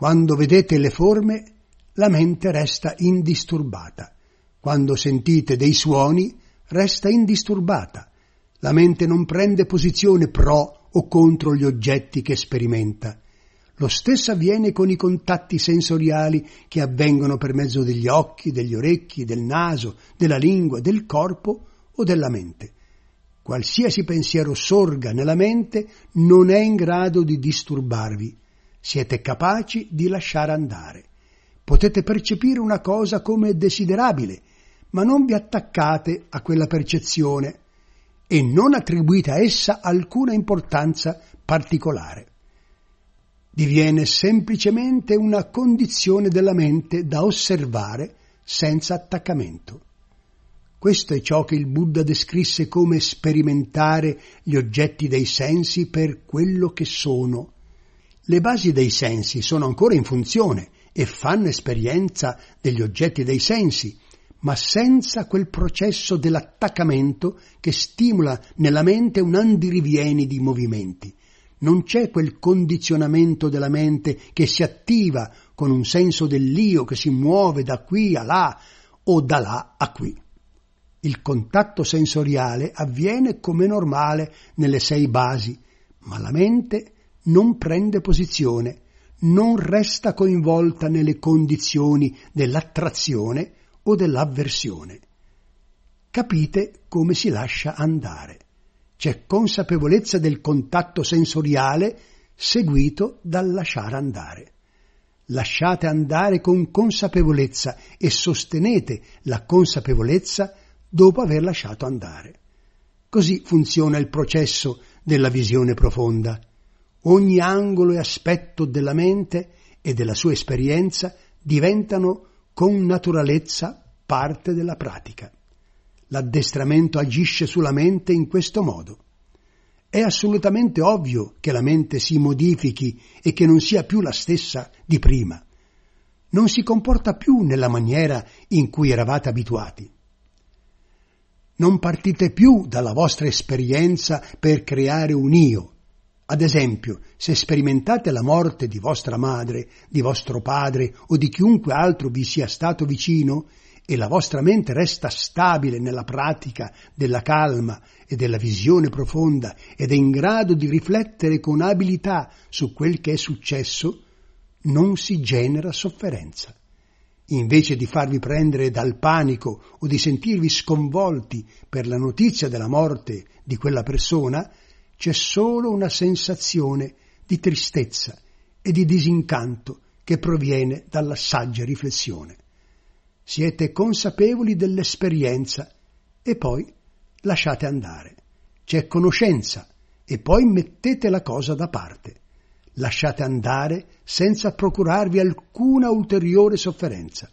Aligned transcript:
Quando 0.00 0.34
vedete 0.34 0.78
le 0.78 0.88
forme, 0.88 1.44
la 1.96 2.08
mente 2.08 2.50
resta 2.50 2.94
indisturbata. 2.96 4.10
Quando 4.58 4.96
sentite 4.96 5.56
dei 5.56 5.74
suoni, 5.74 6.34
resta 6.68 7.10
indisturbata. 7.10 8.10
La 8.60 8.72
mente 8.72 9.06
non 9.06 9.26
prende 9.26 9.66
posizione 9.66 10.28
pro 10.28 10.88
o 10.90 11.06
contro 11.06 11.54
gli 11.54 11.64
oggetti 11.64 12.22
che 12.22 12.34
sperimenta. 12.34 13.20
Lo 13.74 13.88
stesso 13.88 14.32
avviene 14.32 14.72
con 14.72 14.88
i 14.88 14.96
contatti 14.96 15.58
sensoriali 15.58 16.48
che 16.66 16.80
avvengono 16.80 17.36
per 17.36 17.52
mezzo 17.52 17.82
degli 17.82 18.08
occhi, 18.08 18.52
degli 18.52 18.74
orecchi, 18.74 19.26
del 19.26 19.42
naso, 19.42 19.98
della 20.16 20.38
lingua, 20.38 20.80
del 20.80 21.04
corpo 21.04 21.66
o 21.92 22.04
della 22.04 22.30
mente. 22.30 22.72
Qualsiasi 23.42 24.04
pensiero 24.04 24.54
sorga 24.54 25.12
nella 25.12 25.34
mente 25.34 25.86
non 26.12 26.48
è 26.48 26.58
in 26.58 26.76
grado 26.76 27.22
di 27.22 27.38
disturbarvi. 27.38 28.39
Siete 28.80 29.20
capaci 29.20 29.88
di 29.90 30.08
lasciare 30.08 30.52
andare. 30.52 31.04
Potete 31.62 32.02
percepire 32.02 32.58
una 32.58 32.80
cosa 32.80 33.22
come 33.22 33.56
desiderabile, 33.56 34.40
ma 34.90 35.04
non 35.04 35.24
vi 35.24 35.34
attaccate 35.34 36.26
a 36.28 36.40
quella 36.40 36.66
percezione 36.66 37.58
e 38.26 38.42
non 38.42 38.74
attribuite 38.74 39.30
a 39.30 39.38
essa 39.38 39.80
alcuna 39.80 40.32
importanza 40.32 41.20
particolare 41.44 42.30
diviene 43.52 44.06
semplicemente 44.06 45.16
una 45.16 45.44
condizione 45.44 46.28
della 46.28 46.54
mente 46.54 47.06
da 47.06 47.24
osservare 47.24 48.14
senza 48.42 48.94
attaccamento. 48.94 49.82
Questo 50.78 51.12
è 51.12 51.20
ciò 51.20 51.44
che 51.44 51.56
il 51.56 51.66
Buddha 51.66 52.02
descrisse 52.02 52.68
come 52.68 53.00
sperimentare 53.00 54.18
gli 54.42 54.56
oggetti 54.56 55.08
dei 55.08 55.26
sensi 55.26 55.90
per 55.90 56.24
quello 56.24 56.70
che 56.70 56.86
sono. 56.86 57.52
Le 58.24 58.40
basi 58.40 58.72
dei 58.72 58.90
sensi 58.90 59.42
sono 59.42 59.66
ancora 59.66 59.94
in 59.94 60.04
funzione 60.04 60.70
e 60.92 61.06
fanno 61.06 61.48
esperienza 61.48 62.38
degli 62.60 62.82
oggetti 62.82 63.24
dei 63.24 63.38
sensi, 63.38 63.98
ma 64.40 64.56
senza 64.56 65.26
quel 65.26 65.48
processo 65.48 66.16
dell'attaccamento 66.16 67.38
che 67.60 67.72
stimola 67.72 68.40
nella 68.56 68.82
mente 68.82 69.20
un 69.20 69.34
andirivieni 69.34 70.26
di 70.26 70.38
movimenti 70.38 71.14
non 71.60 71.82
c'è 71.82 72.10
quel 72.10 72.38
condizionamento 72.38 73.48
della 73.48 73.68
mente 73.68 74.18
che 74.32 74.46
si 74.46 74.62
attiva 74.62 75.30
con 75.54 75.70
un 75.70 75.84
senso 75.84 76.26
dell'io 76.26 76.84
che 76.84 76.96
si 76.96 77.10
muove 77.10 77.62
da 77.62 77.78
qui 77.82 78.16
a 78.16 78.22
là 78.22 78.58
o 79.04 79.20
da 79.20 79.40
là 79.40 79.74
a 79.76 79.90
qui. 79.92 80.16
Il 81.00 81.22
contatto 81.22 81.82
sensoriale 81.82 82.70
avviene 82.74 83.40
come 83.40 83.66
normale 83.66 84.32
nelle 84.56 84.78
sei 84.78 85.08
basi, 85.08 85.58
ma 86.00 86.18
la 86.18 86.30
mente 86.30 86.92
non 87.24 87.58
prende 87.58 88.00
posizione, 88.00 88.82
non 89.20 89.56
resta 89.56 90.14
coinvolta 90.14 90.88
nelle 90.88 91.18
condizioni 91.18 92.16
dell'attrazione 92.32 93.52
o 93.82 93.94
dell'avversione. 93.94 95.00
Capite 96.10 96.82
come 96.88 97.14
si 97.14 97.28
lascia 97.28 97.74
andare 97.74 98.48
c'è 99.00 99.24
consapevolezza 99.24 100.18
del 100.18 100.42
contatto 100.42 101.02
sensoriale 101.02 101.98
seguito 102.34 103.18
dal 103.22 103.50
lasciare 103.50 103.96
andare. 103.96 104.52
Lasciate 105.28 105.86
andare 105.86 106.42
con 106.42 106.70
consapevolezza 106.70 107.78
e 107.96 108.10
sostenete 108.10 109.00
la 109.22 109.46
consapevolezza 109.46 110.52
dopo 110.86 111.22
aver 111.22 111.42
lasciato 111.42 111.86
andare. 111.86 112.40
Così 113.08 113.40
funziona 113.42 113.96
il 113.96 114.10
processo 114.10 114.82
della 115.02 115.30
visione 115.30 115.72
profonda. 115.72 116.38
Ogni 117.02 117.40
angolo 117.40 117.92
e 117.92 117.98
aspetto 117.98 118.64
della 118.64 118.92
mente 118.92 119.52
e 119.80 119.94
della 119.94 120.14
sua 120.14 120.32
esperienza 120.32 121.14
diventano 121.40 122.26
con 122.52 122.84
naturalezza 122.84 123.82
parte 124.04 124.52
della 124.52 124.76
pratica. 124.76 125.32
L'addestramento 126.08 126.98
agisce 126.98 127.46
sulla 127.46 127.72
mente 127.72 128.12
in 128.12 128.26
questo 128.28 128.62
modo. 128.62 129.04
È 129.88 130.00
assolutamente 130.00 130.82
ovvio 130.82 131.36
che 131.40 131.52
la 131.52 131.62
mente 131.62 131.98
si 131.98 132.18
modifichi 132.18 133.00
e 133.22 133.32
che 133.32 133.46
non 133.46 133.60
sia 133.60 133.84
più 133.84 134.00
la 134.00 134.12
stessa 134.12 134.70
di 134.84 134.98
prima. 134.98 135.42
Non 136.30 136.48
si 136.48 136.62
comporta 136.62 137.14
più 137.14 137.40
nella 137.42 137.68
maniera 137.68 138.24
in 138.48 138.70
cui 138.70 138.90
eravate 138.90 139.28
abituati. 139.28 139.90
Non 141.56 141.78
partite 141.78 142.30
più 142.30 142.66
dalla 142.66 142.92
vostra 142.92 143.26
esperienza 143.26 144.22
per 144.38 144.64
creare 144.64 145.12
un 145.12 145.32
io. 145.32 145.74
Ad 146.32 146.42
esempio, 146.42 147.00
se 147.16 147.34
sperimentate 147.34 148.12
la 148.12 148.22
morte 148.22 148.68
di 148.68 148.78
vostra 148.78 149.16
madre, 149.16 149.66
di 149.88 150.00
vostro 150.00 150.40
padre 150.40 150.94
o 151.08 151.16
di 151.16 151.28
chiunque 151.28 151.72
altro 151.72 152.08
vi 152.08 152.22
sia 152.22 152.46
stato 152.46 152.84
vicino, 152.84 153.48
e 153.84 153.96
la 153.96 154.06
vostra 154.06 154.40
mente 154.40 154.72
resta 154.72 155.08
stabile 155.08 155.80
nella 155.80 156.04
pratica 156.04 156.72
della 156.94 157.22
calma 157.22 157.82
e 158.06 158.14
della 158.14 158.36
visione 158.36 158.90
profonda 158.90 159.56
ed 159.76 159.90
è 159.90 159.94
in 159.96 160.12
grado 160.12 160.54
di 160.54 160.68
riflettere 160.68 161.40
con 161.40 161.62
abilità 161.62 162.30
su 162.48 162.72
quel 162.72 163.00
che 163.00 163.14
è 163.14 163.16
successo, 163.16 164.04
non 164.62 164.96
si 164.96 165.20
genera 165.20 165.72
sofferenza. 165.72 166.54
Invece 167.30 167.74
di 167.74 167.86
farvi 167.86 168.20
prendere 168.20 168.70
dal 168.70 168.96
panico 168.98 169.60
o 169.80 169.86
di 169.88 169.98
sentirvi 169.98 170.48
sconvolti 170.48 171.44
per 171.68 171.88
la 171.88 171.96
notizia 171.96 172.48
della 172.48 172.68
morte 172.68 173.24
di 173.42 173.56
quella 173.56 173.82
persona, 173.82 174.48
c'è 175.00 175.14
solo 175.14 175.70
una 175.70 175.88
sensazione 175.88 176.94
di 177.24 177.40
tristezza 177.40 178.20
e 178.60 178.70
di 178.70 178.84
disincanto 178.84 179.80
che 180.04 180.18
proviene 180.18 180.84
dalla 180.90 181.14
saggia 181.14 181.64
riflessione 181.64 182.36
siete 183.30 183.70
consapevoli 183.72 184.56
dell'esperienza 184.56 185.72
e 186.20 186.36
poi 186.36 186.66
lasciate 187.20 187.64
andare. 187.64 188.16
C'è 188.64 188.88
conoscenza 188.88 189.68
e 190.04 190.18
poi 190.18 190.44
mettete 190.44 191.08
la 191.08 191.22
cosa 191.22 191.54
da 191.54 191.68
parte. 191.68 192.16
Lasciate 192.74 193.22
andare 193.22 193.86
senza 194.02 194.52
procurarvi 194.52 195.20
alcuna 195.20 195.90
ulteriore 195.90 196.58
sofferenza. 196.58 197.30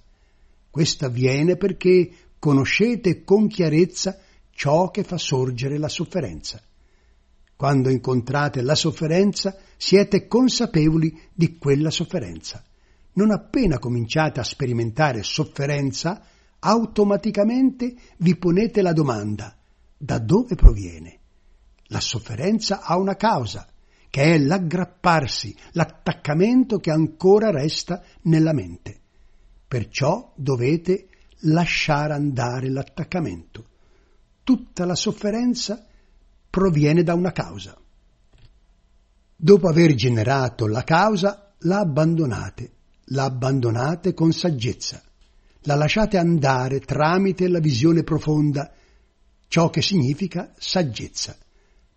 Questo 0.69 1.05
avviene 1.05 1.57
perché 1.57 2.11
conoscete 2.39 3.23
con 3.23 3.47
chiarezza 3.47 4.19
ciò 4.51 4.89
che 4.89 5.03
fa 5.03 5.17
sorgere 5.17 5.77
la 5.77 5.89
sofferenza. 5.89 6.61
Quando 7.57 7.89
incontrate 7.89 8.61
la 8.61 8.75
sofferenza 8.75 9.57
siete 9.75 10.27
consapevoli 10.27 11.19
di 11.33 11.57
quella 11.57 11.89
sofferenza 11.89 12.63
non 13.17 13.31
appena 13.31 13.79
cominciate 13.79 14.39
a 14.39 14.43
sperimentare 14.43 15.23
sofferenza, 15.23 16.21
automaticamente 16.59 17.95
vi 18.17 18.37
ponete 18.37 18.81
la 18.81 18.93
domanda 18.93 19.55
da 19.97 20.19
dove 20.19 20.53
proviene? 20.53 21.19
La 21.87 21.99
sofferenza 21.99 22.81
ha 22.81 22.95
una 22.97 23.15
causa, 23.15 23.67
che 24.11 24.35
è 24.35 24.37
l'aggrapparsi, 24.37 25.55
l'attaccamento 25.71 26.77
che 26.77 26.91
ancora 26.91 27.49
resta 27.49 28.03
nella 28.23 28.53
mente. 28.53 28.99
Perciò 29.67 30.31
dovete 30.35 31.07
lasciare 31.41 32.13
andare 32.13 32.69
l'attaccamento. 32.69 33.65
Tutta 34.43 34.85
la 34.85 34.95
sofferenza 34.95 35.86
proviene 36.57 37.03
da 37.03 37.13
una 37.13 37.31
causa. 37.31 37.77
Dopo 39.35 39.67
aver 39.67 39.93
generato 39.93 40.65
la 40.65 40.83
causa, 40.83 41.53
la 41.59 41.77
abbandonate 41.77 42.71
la 43.11 43.25
abbandonate 43.25 44.13
con 44.13 44.31
saggezza, 44.33 45.01
la 45.61 45.75
lasciate 45.75 46.17
andare 46.17 46.79
tramite 46.79 47.47
la 47.47 47.59
visione 47.59 48.03
profonda, 48.03 48.73
ciò 49.47 49.69
che 49.69 49.81
significa 49.81 50.53
saggezza. 50.57 51.37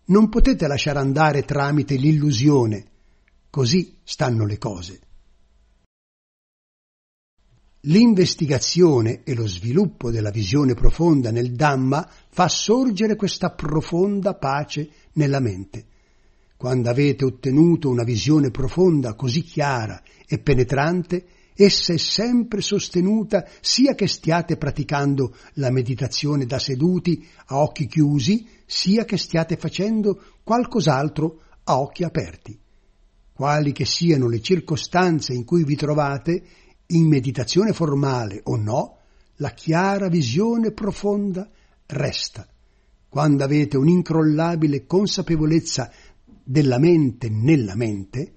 Non 0.05 0.29
potete 0.29 0.67
lasciare 0.67 0.99
andare 0.99 1.43
tramite 1.43 1.95
l'illusione, 1.95 2.85
così 3.49 3.97
stanno 4.03 4.45
le 4.45 4.57
cose. 4.57 4.99
L'investigazione 7.85 9.21
e 9.23 9.33
lo 9.33 9.47
sviluppo 9.47 10.11
della 10.11 10.29
visione 10.29 10.75
profonda 10.75 11.31
nel 11.31 11.53
Dhamma 11.53 12.07
fa 12.29 12.47
sorgere 12.47 13.15
questa 13.15 13.49
profonda 13.49 14.35
pace 14.35 14.87
nella 15.13 15.39
mente. 15.39 15.85
Quando 16.57 16.91
avete 16.91 17.25
ottenuto 17.25 17.89
una 17.89 18.03
visione 18.03 18.51
profonda 18.51 19.15
così 19.15 19.41
chiara 19.41 19.99
e 20.27 20.37
penetrante, 20.37 21.25
essa 21.55 21.93
è 21.93 21.97
sempre 21.97 22.61
sostenuta 22.61 23.47
sia 23.61 23.95
che 23.95 24.05
stiate 24.05 24.57
praticando 24.57 25.35
la 25.53 25.71
meditazione 25.71 26.45
da 26.45 26.59
seduti 26.59 27.27
a 27.47 27.57
occhi 27.57 27.87
chiusi, 27.87 28.47
sia 28.63 29.05
che 29.05 29.17
stiate 29.17 29.57
facendo 29.57 30.21
qualcos'altro 30.43 31.41
a 31.63 31.79
occhi 31.79 32.03
aperti. 32.03 32.55
Quali 33.33 33.71
che 33.71 33.85
siano 33.85 34.27
le 34.27 34.39
circostanze 34.39 35.33
in 35.33 35.45
cui 35.45 35.63
vi 35.63 35.75
trovate, 35.75 36.43
in 36.91 37.07
meditazione 37.07 37.73
formale 37.73 38.41
o 38.43 38.55
no, 38.55 38.97
la 39.35 39.51
chiara 39.51 40.07
visione 40.07 40.71
profonda 40.71 41.49
resta. 41.87 42.47
Quando 43.09 43.43
avete 43.43 43.77
un'incrollabile 43.77 44.85
consapevolezza 44.85 45.91
della 46.43 46.79
mente 46.79 47.29
nella 47.29 47.75
mente, 47.75 48.33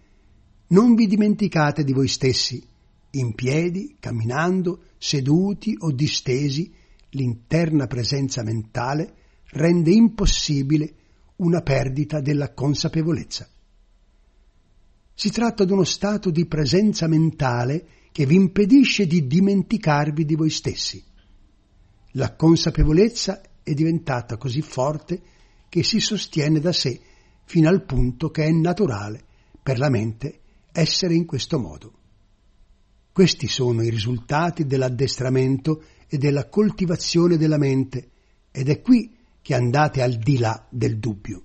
Non 0.74 0.94
vi 0.94 1.06
dimenticate 1.06 1.84
di 1.84 1.92
voi 1.92 2.08
stessi. 2.08 2.66
In 3.10 3.34
piedi, 3.34 3.96
camminando, 4.00 4.84
seduti 4.98 5.76
o 5.78 5.92
distesi, 5.92 6.72
l'interna 7.10 7.86
presenza 7.86 8.42
mentale 8.42 9.14
rende 9.50 9.92
impossibile 9.92 10.94
una 11.36 11.60
perdita 11.60 12.20
della 12.20 12.52
consapevolezza. 12.52 13.48
Si 15.14 15.30
tratta 15.30 15.64
di 15.64 15.70
uno 15.70 15.84
stato 15.84 16.30
di 16.30 16.46
presenza 16.46 17.06
mentale 17.06 17.86
che 18.14 18.26
vi 18.26 18.36
impedisce 18.36 19.08
di 19.08 19.26
dimenticarvi 19.26 20.24
di 20.24 20.36
voi 20.36 20.48
stessi. 20.48 21.02
La 22.12 22.36
consapevolezza 22.36 23.42
è 23.60 23.74
diventata 23.74 24.36
così 24.36 24.62
forte 24.62 25.20
che 25.68 25.82
si 25.82 25.98
sostiene 25.98 26.60
da 26.60 26.70
sé 26.70 27.00
fino 27.44 27.68
al 27.68 27.84
punto 27.84 28.30
che 28.30 28.44
è 28.44 28.52
naturale 28.52 29.20
per 29.60 29.80
la 29.80 29.90
mente 29.90 30.42
essere 30.70 31.14
in 31.14 31.26
questo 31.26 31.58
modo. 31.58 31.92
Questi 33.10 33.48
sono 33.48 33.82
i 33.82 33.90
risultati 33.90 34.64
dell'addestramento 34.64 35.82
e 36.06 36.16
della 36.16 36.48
coltivazione 36.48 37.36
della 37.36 37.58
mente 37.58 38.10
ed 38.52 38.68
è 38.68 38.80
qui 38.80 39.12
che 39.42 39.54
andate 39.54 40.02
al 40.02 40.14
di 40.18 40.38
là 40.38 40.64
del 40.70 41.00
dubbio. 41.00 41.42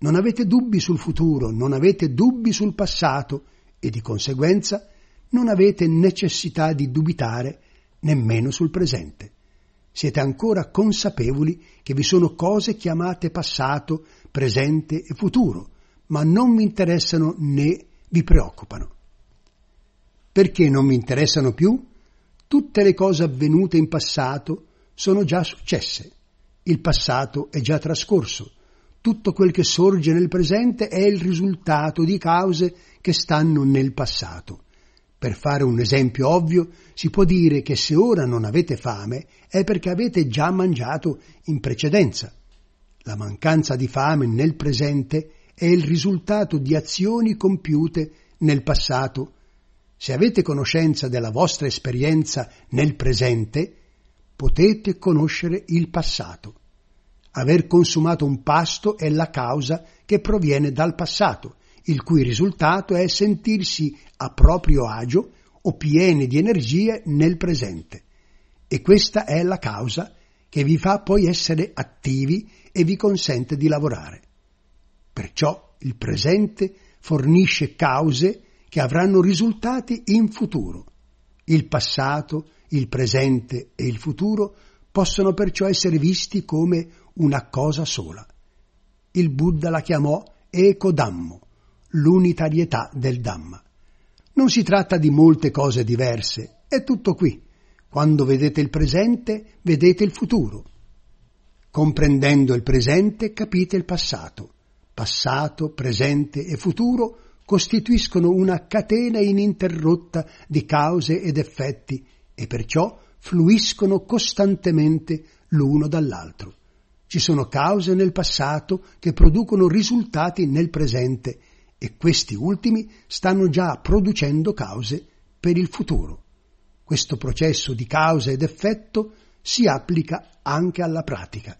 Non 0.00 0.14
avete 0.14 0.46
dubbi 0.46 0.78
sul 0.78 0.98
futuro, 0.98 1.50
non 1.50 1.72
avete 1.72 2.12
dubbi 2.12 2.52
sul 2.52 2.74
passato 2.74 3.46
e 3.78 3.88
di 3.88 4.02
conseguenza 4.02 4.88
non 5.34 5.48
avete 5.48 5.88
necessità 5.88 6.72
di 6.72 6.90
dubitare 6.90 7.60
nemmeno 8.00 8.52
sul 8.52 8.70
presente. 8.70 9.32
Siete 9.90 10.20
ancora 10.20 10.70
consapevoli 10.70 11.60
che 11.82 11.92
vi 11.92 12.04
sono 12.04 12.34
cose 12.34 12.76
chiamate 12.76 13.30
passato, 13.30 14.06
presente 14.30 15.02
e 15.02 15.14
futuro, 15.14 15.70
ma 16.06 16.22
non 16.22 16.54
vi 16.54 16.62
interessano 16.62 17.34
né 17.38 17.84
vi 18.08 18.22
preoccupano. 18.22 18.92
Perché 20.30 20.68
non 20.68 20.86
vi 20.86 20.94
interessano 20.94 21.52
più? 21.52 21.84
Tutte 22.46 22.82
le 22.84 22.94
cose 22.94 23.24
avvenute 23.24 23.76
in 23.76 23.88
passato 23.88 24.66
sono 24.94 25.24
già 25.24 25.42
successe. 25.42 26.12
Il 26.62 26.80
passato 26.80 27.48
è 27.50 27.60
già 27.60 27.78
trascorso. 27.78 28.52
Tutto 29.00 29.32
quel 29.32 29.50
che 29.50 29.64
sorge 29.64 30.12
nel 30.12 30.28
presente 30.28 30.88
è 30.88 31.04
il 31.04 31.20
risultato 31.20 32.04
di 32.04 32.18
cause 32.18 32.74
che 33.00 33.12
stanno 33.12 33.64
nel 33.64 33.92
passato. 33.92 34.63
Per 35.24 35.34
fare 35.34 35.64
un 35.64 35.80
esempio 35.80 36.28
ovvio, 36.28 36.68
si 36.92 37.08
può 37.08 37.24
dire 37.24 37.62
che 37.62 37.76
se 37.76 37.94
ora 37.94 38.26
non 38.26 38.44
avete 38.44 38.76
fame 38.76 39.26
è 39.48 39.64
perché 39.64 39.88
avete 39.88 40.26
già 40.26 40.50
mangiato 40.50 41.18
in 41.44 41.60
precedenza. 41.60 42.30
La 43.04 43.16
mancanza 43.16 43.74
di 43.74 43.88
fame 43.88 44.26
nel 44.26 44.54
presente 44.54 45.30
è 45.54 45.64
il 45.64 45.82
risultato 45.82 46.58
di 46.58 46.74
azioni 46.74 47.36
compiute 47.36 48.12
nel 48.40 48.62
passato. 48.62 49.32
Se 49.96 50.12
avete 50.12 50.42
conoscenza 50.42 51.08
della 51.08 51.30
vostra 51.30 51.66
esperienza 51.66 52.50
nel 52.72 52.94
presente, 52.94 53.74
potete 54.36 54.98
conoscere 54.98 55.64
il 55.68 55.88
passato. 55.88 56.54
Aver 57.30 57.66
consumato 57.66 58.26
un 58.26 58.42
pasto 58.42 58.98
è 58.98 59.08
la 59.08 59.30
causa 59.30 59.86
che 60.04 60.20
proviene 60.20 60.70
dal 60.70 60.94
passato 60.94 61.54
il 61.84 62.02
cui 62.02 62.22
risultato 62.22 62.94
è 62.94 63.06
sentirsi 63.08 63.96
a 64.16 64.30
proprio 64.30 64.88
agio 64.88 65.30
o 65.60 65.76
pieni 65.76 66.26
di 66.26 66.38
energie 66.38 67.02
nel 67.06 67.36
presente. 67.36 68.02
E 68.68 68.80
questa 68.80 69.24
è 69.24 69.42
la 69.42 69.58
causa 69.58 70.12
che 70.48 70.64
vi 70.64 70.78
fa 70.78 71.00
poi 71.00 71.26
essere 71.26 71.70
attivi 71.74 72.48
e 72.72 72.84
vi 72.84 72.96
consente 72.96 73.56
di 73.56 73.68
lavorare. 73.68 74.22
Perciò 75.12 75.74
il 75.80 75.96
presente 75.96 76.74
fornisce 77.00 77.74
cause 77.74 78.42
che 78.68 78.80
avranno 78.80 79.20
risultati 79.20 80.02
in 80.06 80.28
futuro. 80.30 80.86
Il 81.44 81.66
passato, 81.66 82.48
il 82.68 82.88
presente 82.88 83.72
e 83.74 83.86
il 83.86 83.98
futuro 83.98 84.56
possono 84.90 85.34
perciò 85.34 85.66
essere 85.66 85.98
visti 85.98 86.44
come 86.44 86.88
una 87.14 87.48
cosa 87.48 87.84
sola. 87.84 88.26
Il 89.12 89.30
Buddha 89.30 89.70
la 89.70 89.80
chiamò 89.80 90.22
Ekodammo, 90.50 91.43
l'unitarietà 91.94 92.90
del 92.92 93.20
Dhamma. 93.20 93.62
Non 94.34 94.48
si 94.48 94.62
tratta 94.62 94.96
di 94.96 95.10
molte 95.10 95.50
cose 95.50 95.84
diverse, 95.84 96.62
è 96.68 96.82
tutto 96.82 97.14
qui. 97.14 97.40
Quando 97.88 98.24
vedete 98.24 98.60
il 98.60 98.70
presente, 98.70 99.58
vedete 99.62 100.02
il 100.02 100.10
futuro. 100.10 100.64
Comprendendo 101.70 102.54
il 102.54 102.62
presente, 102.62 103.32
capite 103.32 103.76
il 103.76 103.84
passato. 103.84 104.52
Passato, 104.92 105.70
presente 105.70 106.44
e 106.44 106.56
futuro 106.56 107.18
costituiscono 107.44 108.30
una 108.30 108.66
catena 108.66 109.20
ininterrotta 109.20 110.26
di 110.48 110.64
cause 110.64 111.20
ed 111.20 111.36
effetti 111.36 112.04
e 112.34 112.46
perciò 112.46 112.98
fluiscono 113.18 114.00
costantemente 114.00 115.24
l'uno 115.48 115.86
dall'altro. 115.86 116.54
Ci 117.06 117.18
sono 117.20 117.46
cause 117.46 117.94
nel 117.94 118.12
passato 118.12 118.84
che 118.98 119.12
producono 119.12 119.68
risultati 119.68 120.46
nel 120.46 120.70
presente 120.70 121.38
e 121.84 121.96
questi 121.98 122.34
ultimi 122.34 122.90
stanno 123.06 123.50
già 123.50 123.76
producendo 123.76 124.54
cause 124.54 125.04
per 125.38 125.58
il 125.58 125.68
futuro. 125.68 126.22
Questo 126.82 127.18
processo 127.18 127.74
di 127.74 127.86
causa 127.86 128.30
ed 128.30 128.40
effetto 128.40 129.12
si 129.42 129.66
applica 129.66 130.30
anche 130.40 130.80
alla 130.80 131.02
pratica. 131.02 131.54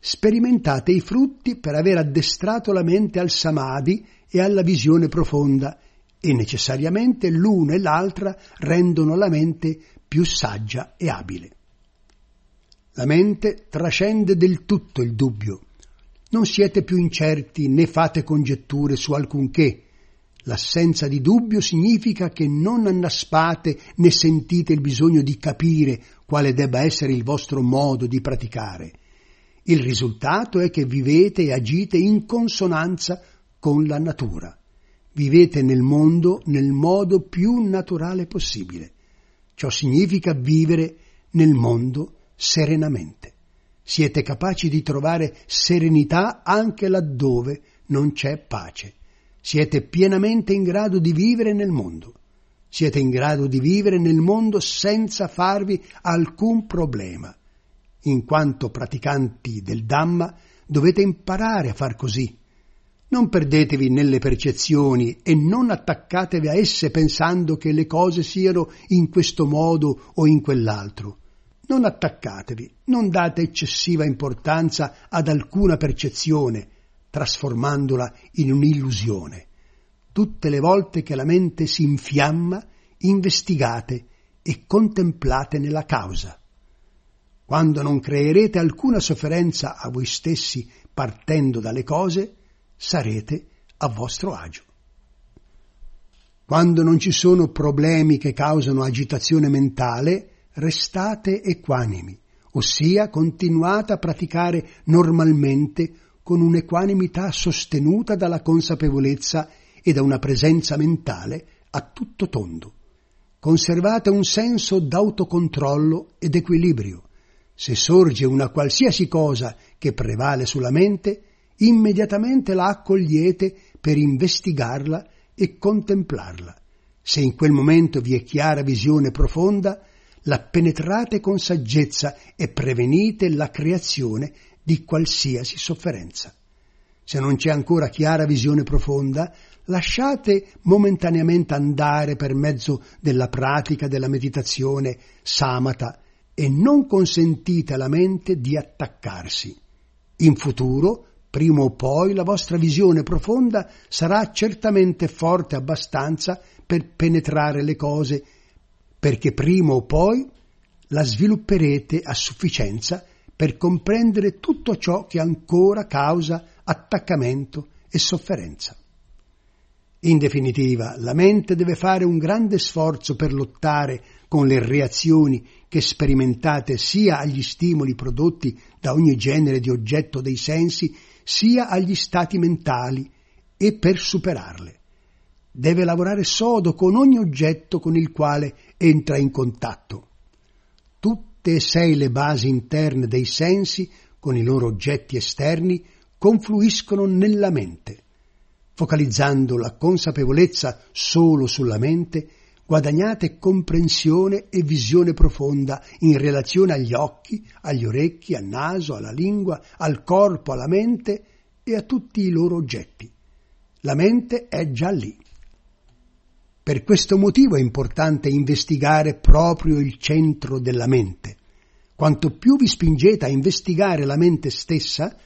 Sperimentate 0.00 0.90
i 0.90 1.00
frutti 1.00 1.54
per 1.54 1.76
aver 1.76 1.98
addestrato 1.98 2.72
la 2.72 2.82
mente 2.82 3.20
al 3.20 3.30
samadhi 3.30 4.04
e 4.28 4.40
alla 4.40 4.62
visione 4.62 5.06
profonda 5.06 5.78
e 6.20 6.32
necessariamente 6.32 7.30
l'una 7.30 7.74
e 7.74 7.78
l'altra 7.78 8.36
rendono 8.58 9.14
la 9.14 9.28
mente 9.28 9.78
più 10.08 10.24
saggia 10.24 10.94
e 10.96 11.08
abile. 11.08 11.50
La 12.94 13.06
mente 13.06 13.66
trascende 13.68 14.36
del 14.36 14.64
tutto 14.64 15.02
il 15.02 15.14
dubbio 15.14 15.60
non 16.30 16.46
siete 16.46 16.82
più 16.82 16.96
incerti 16.96 17.68
né 17.68 17.86
fate 17.86 18.22
congetture 18.22 18.96
su 18.96 19.12
alcunché. 19.12 19.82
L'assenza 20.44 21.08
di 21.08 21.20
dubbio 21.20 21.60
significa 21.60 22.30
che 22.30 22.46
non 22.46 22.86
annaspate 22.86 23.78
né 23.96 24.10
sentite 24.10 24.72
il 24.72 24.80
bisogno 24.80 25.22
di 25.22 25.36
capire 25.36 26.00
quale 26.24 26.54
debba 26.54 26.80
essere 26.80 27.12
il 27.12 27.24
vostro 27.24 27.62
modo 27.62 28.06
di 28.06 28.20
praticare. 28.20 28.92
Il 29.64 29.80
risultato 29.80 30.60
è 30.60 30.70
che 30.70 30.84
vivete 30.84 31.42
e 31.42 31.52
agite 31.52 31.98
in 31.98 32.24
consonanza 32.26 33.20
con 33.58 33.84
la 33.86 33.98
natura. 33.98 34.56
Vivete 35.12 35.62
nel 35.62 35.82
mondo 35.82 36.40
nel 36.44 36.70
modo 36.70 37.20
più 37.20 37.60
naturale 37.68 38.26
possibile. 38.26 38.92
Ciò 39.54 39.68
significa 39.68 40.32
vivere 40.32 40.96
nel 41.32 41.52
mondo 41.52 42.14
serenamente 42.36 43.34
siete 43.82 44.22
capaci 44.22 44.68
di 44.68 44.82
trovare 44.82 45.36
serenità 45.46 46.42
anche 46.44 46.88
laddove 46.88 47.62
non 47.86 48.12
c'è 48.12 48.38
pace. 48.38 48.94
Siete 49.40 49.82
pienamente 49.82 50.52
in 50.52 50.62
grado 50.62 50.98
di 50.98 51.12
vivere 51.12 51.52
nel 51.52 51.70
mondo. 51.70 52.14
Siete 52.68 52.98
in 52.98 53.10
grado 53.10 53.46
di 53.46 53.58
vivere 53.58 53.98
nel 53.98 54.16
mondo 54.16 54.60
senza 54.60 55.26
farvi 55.26 55.82
alcun 56.02 56.66
problema. 56.66 57.34
In 58.04 58.24
quanto 58.24 58.70
praticanti 58.70 59.60
del 59.60 59.84
Dhamma 59.84 60.34
dovete 60.66 61.02
imparare 61.02 61.70
a 61.70 61.74
far 61.74 61.96
così. 61.96 62.38
Non 63.08 63.28
perdetevi 63.28 63.90
nelle 63.90 64.18
percezioni 64.18 65.18
e 65.22 65.34
non 65.34 65.70
attaccatevi 65.70 66.46
a 66.46 66.54
esse 66.54 66.92
pensando 66.92 67.56
che 67.56 67.72
le 67.72 67.86
cose 67.86 68.22
siano 68.22 68.70
in 68.88 69.08
questo 69.08 69.46
modo 69.46 70.12
o 70.14 70.26
in 70.28 70.40
quell'altro. 70.40 71.19
Non 71.70 71.84
attaccatevi, 71.84 72.78
non 72.86 73.10
date 73.10 73.42
eccessiva 73.42 74.04
importanza 74.04 75.06
ad 75.08 75.28
alcuna 75.28 75.76
percezione, 75.76 76.68
trasformandola 77.10 78.12
in 78.32 78.52
un'illusione. 78.52 79.46
Tutte 80.10 80.48
le 80.48 80.58
volte 80.58 81.04
che 81.04 81.14
la 81.14 81.22
mente 81.22 81.66
si 81.66 81.84
infiamma, 81.84 82.60
investigate 82.98 84.06
e 84.42 84.64
contemplate 84.66 85.60
nella 85.60 85.84
causa. 85.84 86.40
Quando 87.44 87.82
non 87.82 88.00
creerete 88.00 88.58
alcuna 88.58 88.98
sofferenza 88.98 89.76
a 89.76 89.90
voi 89.90 90.06
stessi 90.06 90.68
partendo 90.92 91.60
dalle 91.60 91.84
cose, 91.84 92.34
sarete 92.74 93.46
a 93.76 93.86
vostro 93.86 94.34
agio. 94.34 94.64
Quando 96.44 96.82
non 96.82 96.98
ci 96.98 97.12
sono 97.12 97.46
problemi 97.46 98.18
che 98.18 98.32
causano 98.32 98.82
agitazione 98.82 99.48
mentale, 99.48 100.30
restate 100.54 101.42
equanimi, 101.42 102.18
ossia 102.52 103.08
continuate 103.08 103.92
a 103.92 103.98
praticare 103.98 104.68
normalmente 104.84 105.92
con 106.22 106.40
un'equanimità 106.40 107.30
sostenuta 107.30 108.14
dalla 108.14 108.42
consapevolezza 108.42 109.48
e 109.82 109.92
da 109.92 110.02
una 110.02 110.18
presenza 110.18 110.76
mentale 110.76 111.46
a 111.70 111.80
tutto 111.92 112.28
tondo. 112.28 112.74
Conservate 113.38 114.10
un 114.10 114.22
senso 114.22 114.80
d'autocontrollo 114.80 116.14
ed 116.18 116.34
equilibrio. 116.34 117.04
Se 117.54 117.74
sorge 117.74 118.26
una 118.26 118.50
qualsiasi 118.50 119.08
cosa 119.08 119.56
che 119.78 119.92
prevale 119.92 120.44
sulla 120.46 120.70
mente, 120.70 121.22
immediatamente 121.56 122.54
la 122.54 122.66
accogliete 122.66 123.54
per 123.80 123.96
investigarla 123.96 125.06
e 125.34 125.56
contemplarla. 125.56 126.54
Se 127.00 127.20
in 127.20 127.34
quel 127.34 127.52
momento 127.52 128.00
vi 128.00 128.14
è 128.14 128.22
chiara 128.22 128.62
visione 128.62 129.10
profonda, 129.10 129.80
la 130.24 130.40
penetrate 130.40 131.20
con 131.20 131.38
saggezza 131.38 132.16
e 132.36 132.48
prevenite 132.48 133.28
la 133.30 133.50
creazione 133.50 134.32
di 134.62 134.84
qualsiasi 134.84 135.56
sofferenza. 135.56 136.34
Se 137.04 137.18
non 137.18 137.36
c'è 137.36 137.50
ancora 137.50 137.88
chiara 137.88 138.24
visione 138.24 138.62
profonda, 138.62 139.34
lasciate 139.64 140.46
momentaneamente 140.62 141.54
andare 141.54 142.16
per 142.16 142.34
mezzo 142.34 142.82
della 143.00 143.28
pratica 143.28 143.88
della 143.88 144.08
meditazione 144.08 144.96
samata 145.22 145.98
e 146.34 146.48
non 146.48 146.86
consentite 146.86 147.74
alla 147.74 147.88
mente 147.88 148.40
di 148.40 148.56
attaccarsi. 148.56 149.58
In 150.18 150.36
futuro, 150.36 151.06
prima 151.30 151.62
o 151.62 151.70
poi, 151.70 152.14
la 152.14 152.22
vostra 152.22 152.56
visione 152.56 153.02
profonda 153.02 153.68
sarà 153.88 154.30
certamente 154.30 155.08
forte 155.08 155.56
abbastanza 155.56 156.40
per 156.64 156.94
penetrare 156.94 157.62
le 157.62 157.76
cose, 157.76 158.22
perché 159.00 159.32
prima 159.32 159.72
o 159.72 159.82
poi 159.82 160.28
la 160.88 161.02
svilupperete 161.02 162.00
a 162.00 162.14
sufficienza 162.14 163.04
per 163.34 163.56
comprendere 163.56 164.38
tutto 164.38 164.76
ciò 164.76 165.06
che 165.06 165.18
ancora 165.18 165.86
causa 165.86 166.44
attaccamento 166.62 167.68
e 167.88 167.98
sofferenza. 167.98 168.76
In 170.00 170.18
definitiva, 170.18 170.94
la 170.98 171.14
mente 171.14 171.54
deve 171.54 171.74
fare 171.74 172.04
un 172.04 172.18
grande 172.18 172.58
sforzo 172.58 173.16
per 173.16 173.32
lottare 173.32 174.02
con 174.28 174.46
le 174.46 174.58
reazioni 174.58 175.46
che 175.68 175.80
sperimentate 175.80 176.78
sia 176.78 177.18
agli 177.18 177.42
stimoli 177.42 177.94
prodotti 177.94 178.58
da 178.78 178.92
ogni 178.92 179.16
genere 179.16 179.60
di 179.60 179.70
oggetto 179.70 180.20
dei 180.20 180.36
sensi, 180.36 180.94
sia 181.24 181.68
agli 181.68 181.94
stati 181.94 182.38
mentali, 182.38 183.10
e 183.56 183.74
per 183.74 183.98
superarle. 183.98 184.79
Deve 185.52 185.84
lavorare 185.84 186.24
sodo 186.24 186.74
con 186.74 186.94
ogni 186.96 187.18
oggetto 187.18 187.80
con 187.80 187.96
il 187.96 188.12
quale 188.12 188.54
entra 188.76 189.16
in 189.16 189.30
contatto. 189.30 190.08
Tutte 190.98 191.54
e 191.54 191.60
sei 191.60 191.96
le 191.96 192.10
basi 192.10 192.48
interne 192.48 193.06
dei 193.06 193.24
sensi, 193.24 193.90
con 194.18 194.36
i 194.36 194.42
loro 194.42 194.66
oggetti 194.66 195.16
esterni, 195.16 195.84
confluiscono 196.18 197.06
nella 197.06 197.50
mente 197.50 198.04
focalizzando 198.80 199.58
la 199.58 199.74
consapevolezza 199.74 200.80
solo 200.90 201.46
sulla 201.46 201.76
mente, 201.76 202.28
guadagnate 202.64 203.38
comprensione 203.38 204.48
e 204.48 204.62
visione 204.62 205.12
profonda 205.12 205.84
in 205.98 206.16
relazione 206.16 206.72
agli 206.72 206.94
occhi, 206.94 207.46
agli 207.60 207.84
orecchi, 207.84 208.34
al 208.34 208.44
naso, 208.44 208.94
alla 208.94 209.12
lingua, 209.12 209.60
al 209.76 210.02
corpo, 210.02 210.52
alla 210.52 210.66
mente 210.66 211.24
e 211.62 211.74
a 211.74 211.82
tutti 211.82 212.22
i 212.22 212.30
loro 212.30 212.56
oggetti. 212.56 213.12
La 213.80 213.94
mente 213.94 214.48
è 214.48 214.70
già 214.70 214.88
lì. 214.88 215.14
Per 216.62 216.84
questo 216.84 217.16
motivo 217.16 217.56
è 217.56 217.60
importante 217.60 218.28
investigare 218.28 219.14
proprio 219.14 219.78
il 219.78 219.96
centro 219.98 220.58
della 220.58 220.86
mente. 220.86 221.36
Quanto 221.94 222.30
più 222.30 222.56
vi 222.56 222.66
spingete 222.66 223.24
a 223.24 223.28
investigare 223.28 224.04
la 224.04 224.16
mente 224.16 224.50
stessa, 224.50 225.16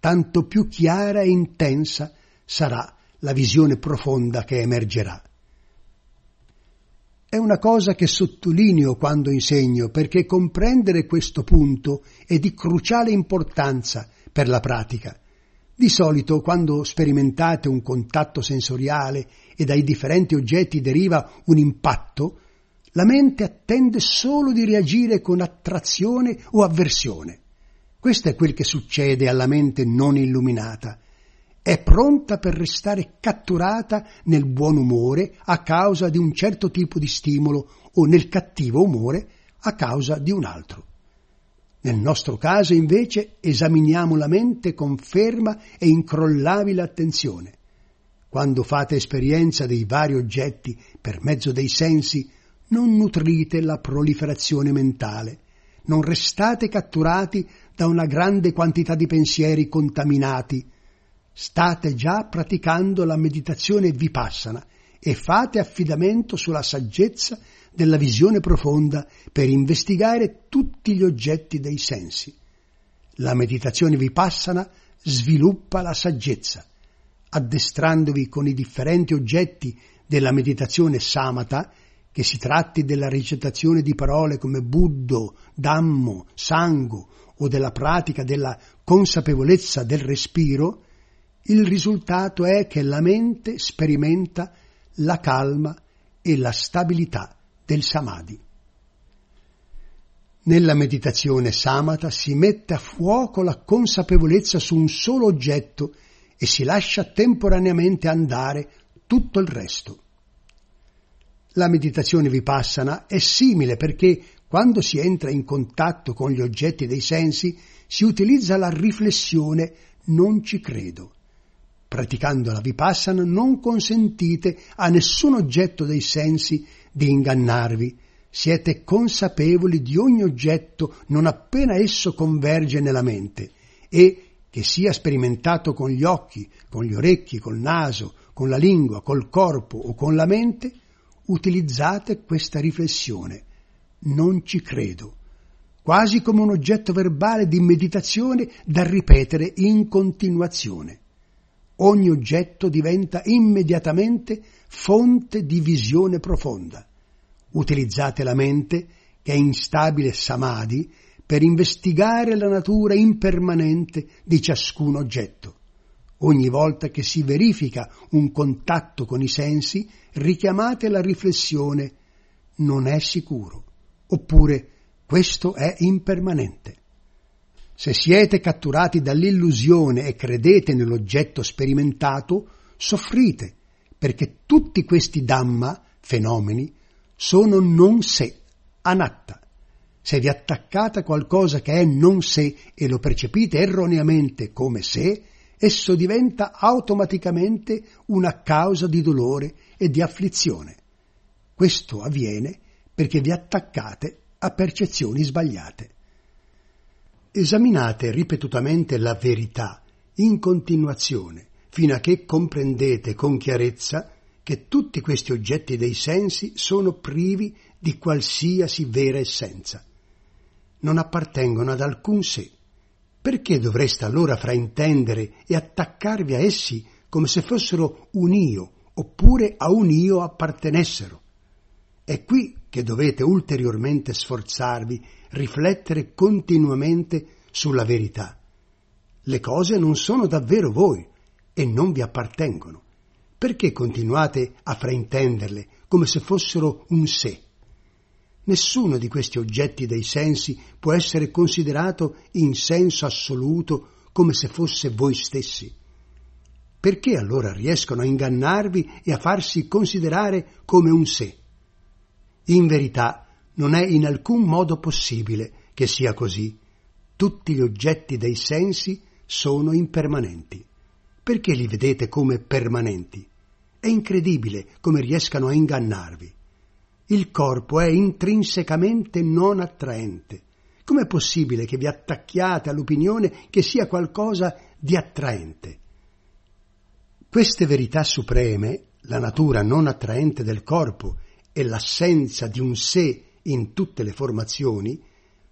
tanto 0.00 0.44
più 0.46 0.68
chiara 0.68 1.20
e 1.20 1.28
intensa 1.28 2.12
sarà 2.44 2.94
la 3.20 3.32
visione 3.32 3.76
profonda 3.76 4.44
che 4.44 4.60
emergerà. 4.60 5.22
È 7.30 7.36
una 7.36 7.58
cosa 7.58 7.94
che 7.94 8.06
sottolineo 8.06 8.96
quando 8.96 9.30
insegno 9.30 9.90
perché 9.90 10.24
comprendere 10.24 11.04
questo 11.04 11.42
punto 11.44 12.02
è 12.26 12.38
di 12.38 12.54
cruciale 12.54 13.10
importanza 13.10 14.08
per 14.32 14.48
la 14.48 14.60
pratica. 14.60 15.18
Di 15.78 15.88
solito, 15.88 16.40
quando 16.40 16.82
sperimentate 16.82 17.68
un 17.68 17.82
contatto 17.82 18.40
sensoriale 18.40 19.28
e 19.54 19.64
dai 19.64 19.84
differenti 19.84 20.34
oggetti 20.34 20.80
deriva 20.80 21.30
un 21.44 21.56
impatto, 21.56 22.40
la 22.94 23.04
mente 23.04 23.44
attende 23.44 24.00
solo 24.00 24.50
di 24.50 24.64
reagire 24.64 25.20
con 25.20 25.40
attrazione 25.40 26.36
o 26.50 26.64
avversione. 26.64 27.38
Questo 28.00 28.28
è 28.28 28.34
quel 28.34 28.54
che 28.54 28.64
succede 28.64 29.28
alla 29.28 29.46
mente 29.46 29.84
non 29.84 30.16
illuminata 30.16 30.98
è 31.62 31.82
pronta 31.82 32.38
per 32.38 32.54
restare 32.54 33.18
catturata 33.20 34.04
nel 34.24 34.46
buon 34.46 34.78
umore 34.78 35.34
a 35.44 35.62
causa 35.62 36.08
di 36.08 36.16
un 36.16 36.32
certo 36.32 36.70
tipo 36.70 36.98
di 36.98 37.06
stimolo 37.06 37.68
o 37.92 38.04
nel 38.06 38.28
cattivo 38.28 38.82
umore 38.82 39.28
a 39.60 39.74
causa 39.74 40.18
di 40.18 40.32
un 40.32 40.44
altro. 40.44 40.86
Nel 41.80 41.96
nostro 41.96 42.36
caso, 42.36 42.74
invece, 42.74 43.36
esaminiamo 43.40 44.16
la 44.16 44.26
mente 44.26 44.74
con 44.74 44.96
ferma 44.96 45.58
e 45.78 45.86
incrollabile 45.86 46.82
attenzione. 46.82 47.52
Quando 48.28 48.62
fate 48.62 48.96
esperienza 48.96 49.66
dei 49.66 49.84
vari 49.84 50.14
oggetti 50.14 50.78
per 51.00 51.22
mezzo 51.22 51.52
dei 51.52 51.68
sensi, 51.68 52.28
non 52.68 52.96
nutrite 52.96 53.60
la 53.60 53.78
proliferazione 53.78 54.72
mentale, 54.72 55.38
non 55.84 56.02
restate 56.02 56.68
catturati 56.68 57.48
da 57.74 57.86
una 57.86 58.04
grande 58.04 58.52
quantità 58.52 58.94
di 58.94 59.06
pensieri 59.06 59.68
contaminati, 59.68 60.66
state 61.32 61.94
già 61.94 62.26
praticando 62.28 63.04
la 63.04 63.16
meditazione 63.16 63.92
vipassana 63.92 64.66
e 65.00 65.14
fate 65.14 65.58
affidamento 65.58 66.36
sulla 66.36 66.62
saggezza 66.62 67.38
della 67.72 67.96
visione 67.96 68.40
profonda 68.40 69.06
per 69.30 69.48
investigare 69.48 70.46
tutti 70.48 70.96
gli 70.96 71.02
oggetti 71.02 71.60
dei 71.60 71.78
sensi. 71.78 72.34
La 73.20 73.34
meditazione 73.34 73.96
vipassana 73.96 74.68
sviluppa 75.02 75.82
la 75.82 75.94
saggezza, 75.94 76.64
addestrandovi 77.30 78.28
con 78.28 78.46
i 78.46 78.54
differenti 78.54 79.14
oggetti 79.14 79.78
della 80.06 80.32
meditazione 80.32 80.98
samata, 80.98 81.72
che 82.10 82.24
si 82.24 82.38
tratti 82.38 82.84
della 82.84 83.08
recitazione 83.08 83.82
di 83.82 83.94
parole 83.94 84.38
come 84.38 84.60
Buddho, 84.60 85.36
Dhammo, 85.54 86.26
Sango 86.34 87.08
o 87.36 87.46
della 87.46 87.70
pratica 87.70 88.24
della 88.24 88.58
consapevolezza 88.82 89.84
del 89.84 90.00
respiro, 90.00 90.82
il 91.42 91.64
risultato 91.64 92.44
è 92.44 92.66
che 92.66 92.82
la 92.82 93.00
mente 93.00 93.58
sperimenta 93.58 94.52
la 94.98 95.18
calma 95.20 95.76
e 96.20 96.36
la 96.36 96.52
stabilità 96.52 97.34
del 97.64 97.82
samadhi. 97.82 98.38
Nella 100.44 100.74
meditazione 100.74 101.52
samata 101.52 102.10
si 102.10 102.34
mette 102.34 102.74
a 102.74 102.78
fuoco 102.78 103.42
la 103.42 103.58
consapevolezza 103.58 104.58
su 104.58 104.76
un 104.76 104.88
solo 104.88 105.26
oggetto 105.26 105.92
e 106.38 106.46
si 106.46 106.64
lascia 106.64 107.04
temporaneamente 107.04 108.08
andare 108.08 108.70
tutto 109.06 109.40
il 109.40 109.46
resto. 109.46 110.02
La 111.52 111.68
meditazione 111.68 112.28
vipassana 112.28 113.06
è 113.06 113.18
simile 113.18 113.76
perché 113.76 114.22
quando 114.46 114.80
si 114.80 114.98
entra 114.98 115.30
in 115.30 115.44
contatto 115.44 116.14
con 116.14 116.30
gli 116.30 116.40
oggetti 116.40 116.86
dei 116.86 117.00
sensi 117.00 117.58
si 117.86 118.04
utilizza 118.04 118.56
la 118.56 118.70
riflessione 118.70 119.74
non 120.04 120.42
ci 120.42 120.60
credo 120.60 121.12
Praticando 121.88 122.52
la 122.52 122.60
vipassana 122.60 123.24
non 123.24 123.60
consentite 123.60 124.58
a 124.76 124.88
nessun 124.88 125.32
oggetto 125.32 125.86
dei 125.86 126.02
sensi 126.02 126.66
di 126.92 127.08
ingannarvi. 127.08 127.98
Siete 128.28 128.84
consapevoli 128.84 129.80
di 129.80 129.96
ogni 129.96 130.22
oggetto 130.22 130.96
non 131.06 131.24
appena 131.24 131.76
esso 131.76 132.12
converge 132.12 132.80
nella 132.80 133.00
mente 133.00 133.52
e 133.88 134.24
che 134.50 134.62
sia 134.62 134.92
sperimentato 134.92 135.72
con 135.72 135.88
gli 135.88 136.04
occhi, 136.04 136.46
con 136.68 136.84
gli 136.84 136.92
orecchi, 136.92 137.38
col 137.38 137.56
naso, 137.56 138.12
con 138.34 138.50
la 138.50 138.58
lingua, 138.58 139.00
col 139.00 139.30
corpo 139.30 139.78
o 139.78 139.94
con 139.94 140.14
la 140.14 140.26
mente, 140.26 140.70
utilizzate 141.26 142.22
questa 142.22 142.60
riflessione. 142.60 143.44
Non 144.00 144.44
ci 144.44 144.60
credo, 144.60 145.16
quasi 145.82 146.20
come 146.20 146.42
un 146.42 146.50
oggetto 146.50 146.92
verbale 146.92 147.48
di 147.48 147.60
meditazione 147.60 148.46
da 148.66 148.82
ripetere 148.84 149.54
in 149.56 149.88
continuazione 149.88 151.00
ogni 151.80 152.10
oggetto 152.10 152.68
diventa 152.68 153.22
immediatamente 153.24 154.40
fonte 154.68 155.44
di 155.44 155.60
visione 155.60 156.20
profonda. 156.20 156.86
Utilizzate 157.52 158.22
la 158.22 158.34
mente, 158.34 158.86
che 159.22 159.32
è 159.32 159.36
instabile 159.36 160.12
samadhi, 160.12 160.90
per 161.24 161.42
investigare 161.42 162.36
la 162.36 162.48
natura 162.48 162.94
impermanente 162.94 164.06
di 164.24 164.40
ciascun 164.40 164.96
oggetto. 164.96 165.56
Ogni 166.18 166.48
volta 166.48 166.88
che 166.88 167.02
si 167.02 167.22
verifica 167.22 167.92
un 168.10 168.32
contatto 168.32 169.04
con 169.04 169.22
i 169.22 169.28
sensi, 169.28 169.88
richiamate 170.14 170.88
la 170.88 171.00
riflessione 171.00 171.92
non 172.56 172.86
è 172.86 172.98
sicuro, 172.98 173.64
oppure 174.06 174.68
questo 175.06 175.54
è 175.54 175.74
impermanente. 175.78 176.76
Se 177.80 177.94
siete 177.94 178.40
catturati 178.40 179.00
dall'illusione 179.00 180.08
e 180.08 180.16
credete 180.16 180.74
nell'oggetto 180.74 181.44
sperimentato, 181.44 182.48
soffrite, 182.76 183.54
perché 183.96 184.38
tutti 184.46 184.84
questi 184.84 185.22
Dhamma, 185.22 185.80
fenomeni, 186.00 186.74
sono 187.14 187.60
non 187.60 188.02
sé, 188.02 188.40
anatta. 188.82 189.40
Se 190.02 190.18
vi 190.18 190.26
attaccate 190.26 190.98
a 190.98 191.02
qualcosa 191.04 191.60
che 191.60 191.74
è 191.74 191.84
non 191.84 192.20
sé 192.20 192.56
e 192.74 192.88
lo 192.88 192.98
percepite 192.98 193.58
erroneamente 193.58 194.52
come 194.52 194.82
sé, 194.82 195.22
esso 195.56 195.94
diventa 195.94 196.50
automaticamente 196.52 197.80
una 198.06 198.42
causa 198.42 198.88
di 198.88 199.02
dolore 199.02 199.54
e 199.76 199.88
di 199.88 200.02
afflizione. 200.02 200.74
Questo 201.54 202.02
avviene 202.02 202.58
perché 202.92 203.20
vi 203.20 203.30
attaccate 203.30 204.22
a 204.38 204.50
percezioni 204.50 205.22
sbagliate. 205.22 205.90
Esaminate 207.38 208.10
ripetutamente 208.10 208.98
la 208.98 209.14
verità 209.14 209.80
in 210.14 210.40
continuazione 210.40 211.46
fino 211.68 211.94
a 211.94 212.00
che 212.00 212.24
comprendete 212.24 213.14
con 213.14 213.38
chiarezza 213.38 214.10
che 214.42 214.66
tutti 214.66 215.00
questi 215.00 215.30
oggetti 215.30 215.76
dei 215.76 215.94
sensi 215.94 216.54
sono 216.56 216.94
privi 216.94 217.56
di 217.78 217.96
qualsiasi 217.96 218.86
vera 218.86 219.18
essenza. 219.18 219.84
Non 220.80 220.98
appartengono 220.98 221.70
ad 221.70 221.80
alcun 221.80 222.24
sé. 222.24 222.50
Perché 223.22 223.60
dovreste 223.60 224.04
allora 224.04 224.36
fraintendere 224.36 225.34
e 225.46 225.54
attaccarvi 225.54 226.34
a 226.34 226.40
essi 226.40 226.84
come 227.08 227.28
se 227.28 227.42
fossero 227.42 228.08
un 228.14 228.34
io 228.34 228.72
oppure 228.94 229.54
a 229.56 229.70
un 229.70 229.88
io 229.92 230.22
appartenessero? 230.22 231.22
È 232.02 232.24
qui 232.24 232.56
che 232.68 232.82
dovete 232.82 233.22
ulteriormente 233.22 234.12
sforzarvi, 234.12 235.06
riflettere 235.30 236.14
continuamente 236.14 237.26
sulla 237.50 237.84
verità. 237.84 238.38
Le 239.22 239.40
cose 239.40 239.78
non 239.78 239.96
sono 239.96 240.26
davvero 240.26 240.70
voi 240.70 241.06
e 241.52 241.66
non 241.66 241.92
vi 241.92 242.00
appartengono. 242.00 242.82
Perché 243.36 243.72
continuate 243.72 244.54
a 244.62 244.74
fraintenderle 244.74 245.68
come 245.88 246.06
se 246.06 246.20
fossero 246.20 246.86
un 246.88 247.06
sé? 247.06 247.42
Nessuno 248.44 248.96
di 248.96 249.08
questi 249.08 249.38
oggetti 249.38 249.86
dei 249.86 250.02
sensi 250.02 250.58
può 250.78 250.92
essere 250.94 251.30
considerato 251.30 252.16
in 252.32 252.54
senso 252.54 253.04
assoluto 253.04 253.88
come 254.12 254.32
se 254.32 254.48
fosse 254.48 254.88
voi 254.88 255.14
stessi. 255.14 255.72
Perché 256.80 257.16
allora 257.16 257.52
riescono 257.52 258.02
a 258.02 258.06
ingannarvi 258.06 259.02
e 259.04 259.12
a 259.12 259.18
farsi 259.18 259.68
considerare 259.68 260.60
come 260.64 260.90
un 260.90 261.04
sé? 261.04 261.36
In 262.46 262.66
verità 262.66 263.27
non 263.58 263.74
è 263.74 263.84
in 263.84 264.06
alcun 264.06 264.42
modo 264.42 264.78
possibile 264.78 265.52
che 265.74 265.86
sia 265.86 266.14
così. 266.14 266.58
Tutti 267.14 267.54
gli 267.54 267.60
oggetti 267.60 268.16
dei 268.16 268.34
sensi 268.34 269.02
sono 269.24 269.72
impermanenti. 269.72 270.64
Perché 271.22 271.52
li 271.52 271.66
vedete 271.66 272.08
come 272.08 272.38
permanenti? 272.38 273.28
È 273.78 273.86
incredibile 273.86 274.66
come 274.80 275.00
riescano 275.00 275.48
a 275.48 275.52
ingannarvi. 275.52 276.34
Il 277.06 277.30
corpo 277.30 277.80
è 277.80 277.88
intrinsecamente 277.88 279.22
non 279.22 279.60
attraente. 279.60 280.42
Com'è 280.84 281.06
possibile 281.06 281.64
che 281.64 281.76
vi 281.76 281.86
attacchiate 281.86 282.70
all'opinione 282.70 283.46
che 283.50 283.62
sia 283.62 283.86
qualcosa 283.86 284.56
di 284.78 284.96
attraente? 284.96 285.78
Queste 287.28 287.66
verità 287.66 288.04
supreme, 288.04 288.84
la 289.02 289.18
natura 289.18 289.62
non 289.62 289.86
attraente 289.86 290.42
del 290.42 290.62
corpo 290.62 291.18
e 291.52 291.62
l'assenza 291.64 292.46
di 292.46 292.60
un 292.60 292.74
sé 292.74 293.24
in 293.48 293.72
tutte 293.72 294.02
le 294.02 294.12
formazioni, 294.12 295.00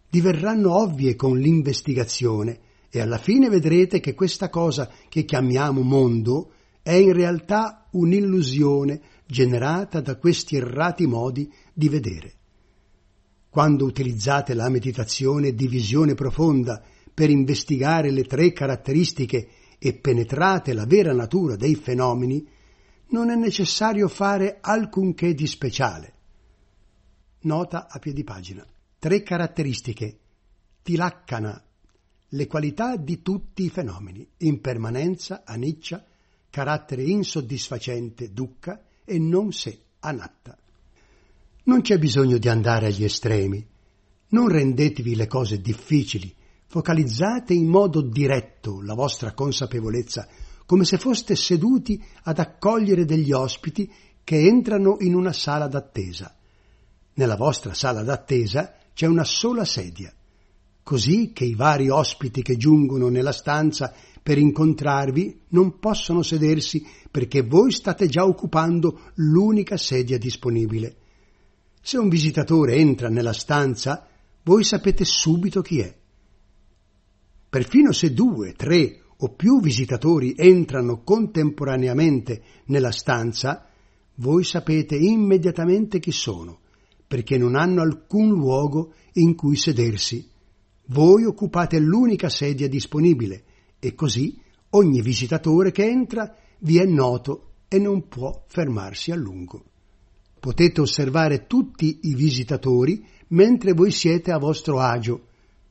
diverranno 0.09 0.75
ovvie 0.75 1.17
con 1.17 1.39
l'investigazione 1.39 2.61
e 2.91 3.01
alla 3.01 3.19
fine 3.19 3.49
vedrete 3.49 4.01
che 4.01 4.15
questa 4.15 4.49
cosa 4.49 4.91
che 5.09 5.25
chiamiamo 5.25 5.83
mondo 5.83 6.53
è 6.83 6.93
in 6.93 7.13
realtà 7.13 7.89
un'illusione 7.93 9.01
generata 9.27 10.01
da 10.01 10.17
questi 10.17 10.57
errati 10.57 11.07
modi 11.07 11.53
di 11.73 11.89
vedere. 11.89 12.35
Quando 13.51 13.85
utilizzate 13.85 14.55
la 14.55 14.69
meditazione 14.69 15.55
di 15.55 15.67
visione 15.67 16.15
profonda 16.15 16.83
per 17.13 17.31
investigare 17.31 18.11
le 18.11 18.25
tre 18.25 18.53
caratteristiche 18.53 19.49
e 19.79 19.95
penetrate 19.95 20.73
la 20.75 20.85
vera 20.85 21.13
natura 21.13 21.57
dei 21.57 21.75
fenomeni, 21.75 22.47
non 23.09 23.31
è 23.31 23.35
necessario 23.35 24.09
fare 24.09 24.59
alcunché 24.61 25.35
di 25.35 25.47
speciale. 25.47 26.16
Nota 27.41 27.89
a 27.89 27.99
piedi 27.99 28.25
pagina. 28.25 28.65
Tre 28.99 29.23
caratteristiche. 29.23 30.19
Tilaccana, 30.83 31.63
le 32.31 32.47
qualità 32.47 32.97
di 32.97 33.23
tutti 33.23 33.65
i 33.65 33.69
fenomeni, 33.69 34.27
impermanenza, 34.39 35.43
aniccia, 35.45 36.05
carattere 36.51 37.03
insoddisfacente, 37.03 38.33
dukkha, 38.33 38.83
e 39.05 39.19
non 39.19 39.53
sé, 39.53 39.79
anatta. 40.01 40.59
Non 41.65 41.81
c'è 41.83 41.99
bisogno 41.99 42.39
di 42.39 42.49
andare 42.49 42.87
agli 42.87 43.05
estremi. 43.05 43.65
Non 44.29 44.49
rendetevi 44.49 45.15
le 45.15 45.27
cose 45.27 45.61
difficili. 45.61 46.35
Focalizzate 46.67 47.55
in 47.55 47.67
modo 47.67 48.01
diretto 48.01 48.81
la 48.83 48.95
vostra 48.95 49.33
consapevolezza 49.33 50.29
come 50.67 50.85
se 50.85 50.99
foste 50.99 51.37
seduti 51.37 52.03
ad 52.25 52.41
accogliere 52.41 53.05
degli 53.05 53.31
ospiti 53.31 53.91
che 54.25 54.41
entrano 54.41 54.97
in 55.01 55.15
una 55.15 55.33
sala 55.33 55.69
d'attesa. 55.69 56.36
Nella 57.17 57.37
vostra 57.37 57.73
sala 57.73 58.03
d'attesa 58.03 58.75
c'è 58.93 59.07
una 59.07 59.25
sola 59.25 59.65
sedia, 59.65 60.13
così 60.83 61.33
che 61.33 61.45
i 61.45 61.55
vari 61.55 61.89
ospiti 61.89 62.43
che 62.43 62.59
giungono 62.59 63.09
nella 63.09 63.33
stanza 63.33 63.95
per 64.23 64.37
incontrarvi 64.37 65.41
non 65.49 65.79
possono 65.79 66.23
sedersi 66.23 66.85
perché 67.11 67.41
voi 67.41 67.73
state 67.73 68.07
già 68.07 68.25
occupando 68.25 69.13
l'unica 69.15 69.79
sedia 69.79 70.19
disponibile. 70.19 70.97
Se 71.81 71.97
un 71.97 72.11
visitatore 72.11 72.75
entra 72.75 73.09
nella 73.09 73.33
stanza, 73.33 74.07
voi 74.43 74.63
sapete 74.63 75.05
subito 75.05 75.63
chi 75.63 75.81
è. 75.81 75.97
Perfino 77.49 77.93
se 77.93 78.13
due, 78.13 78.53
tre 78.53 79.01
o 79.17 79.33
più 79.33 79.61
visitatori 79.63 80.35
entrano 80.37 81.03
contemporaneamente 81.03 82.43
nella 82.67 82.91
stanza, 82.91 83.67
voi 84.17 84.45
sapete 84.45 84.97
immediatamente 84.97 85.99
chi 85.99 86.13
sono, 86.13 86.61
perché 87.07 87.39
non 87.39 87.55
hanno 87.55 87.83
alcun 87.83 88.29
luogo 88.29 88.93
in 89.15 89.35
cui 89.35 89.57
sedersi. 89.57 90.29
Voi 90.87 91.25
occupate 91.25 91.79
l'unica 91.79 92.29
sedia 92.29 92.69
disponibile 92.69 93.45
e 93.79 93.95
così 93.95 94.39
ogni 94.71 95.01
visitatore 95.01 95.71
che 95.71 95.87
entra 95.87 96.35
vi 96.61 96.79
è 96.79 96.85
noto 96.85 97.53
e 97.69 97.79
non 97.79 98.09
può 98.09 98.45
fermarsi 98.47 99.11
a 99.11 99.17
lungo. 99.17 99.65
Potete 100.39 100.81
osservare 100.81 101.47
tutti 101.47 102.01
i 102.03 102.15
visitatori 102.15 103.05
mentre 103.29 103.73
voi 103.73 103.91
siete 103.91 104.31
a 104.31 104.39
vostro 104.39 104.79
agio, 104.79 105.27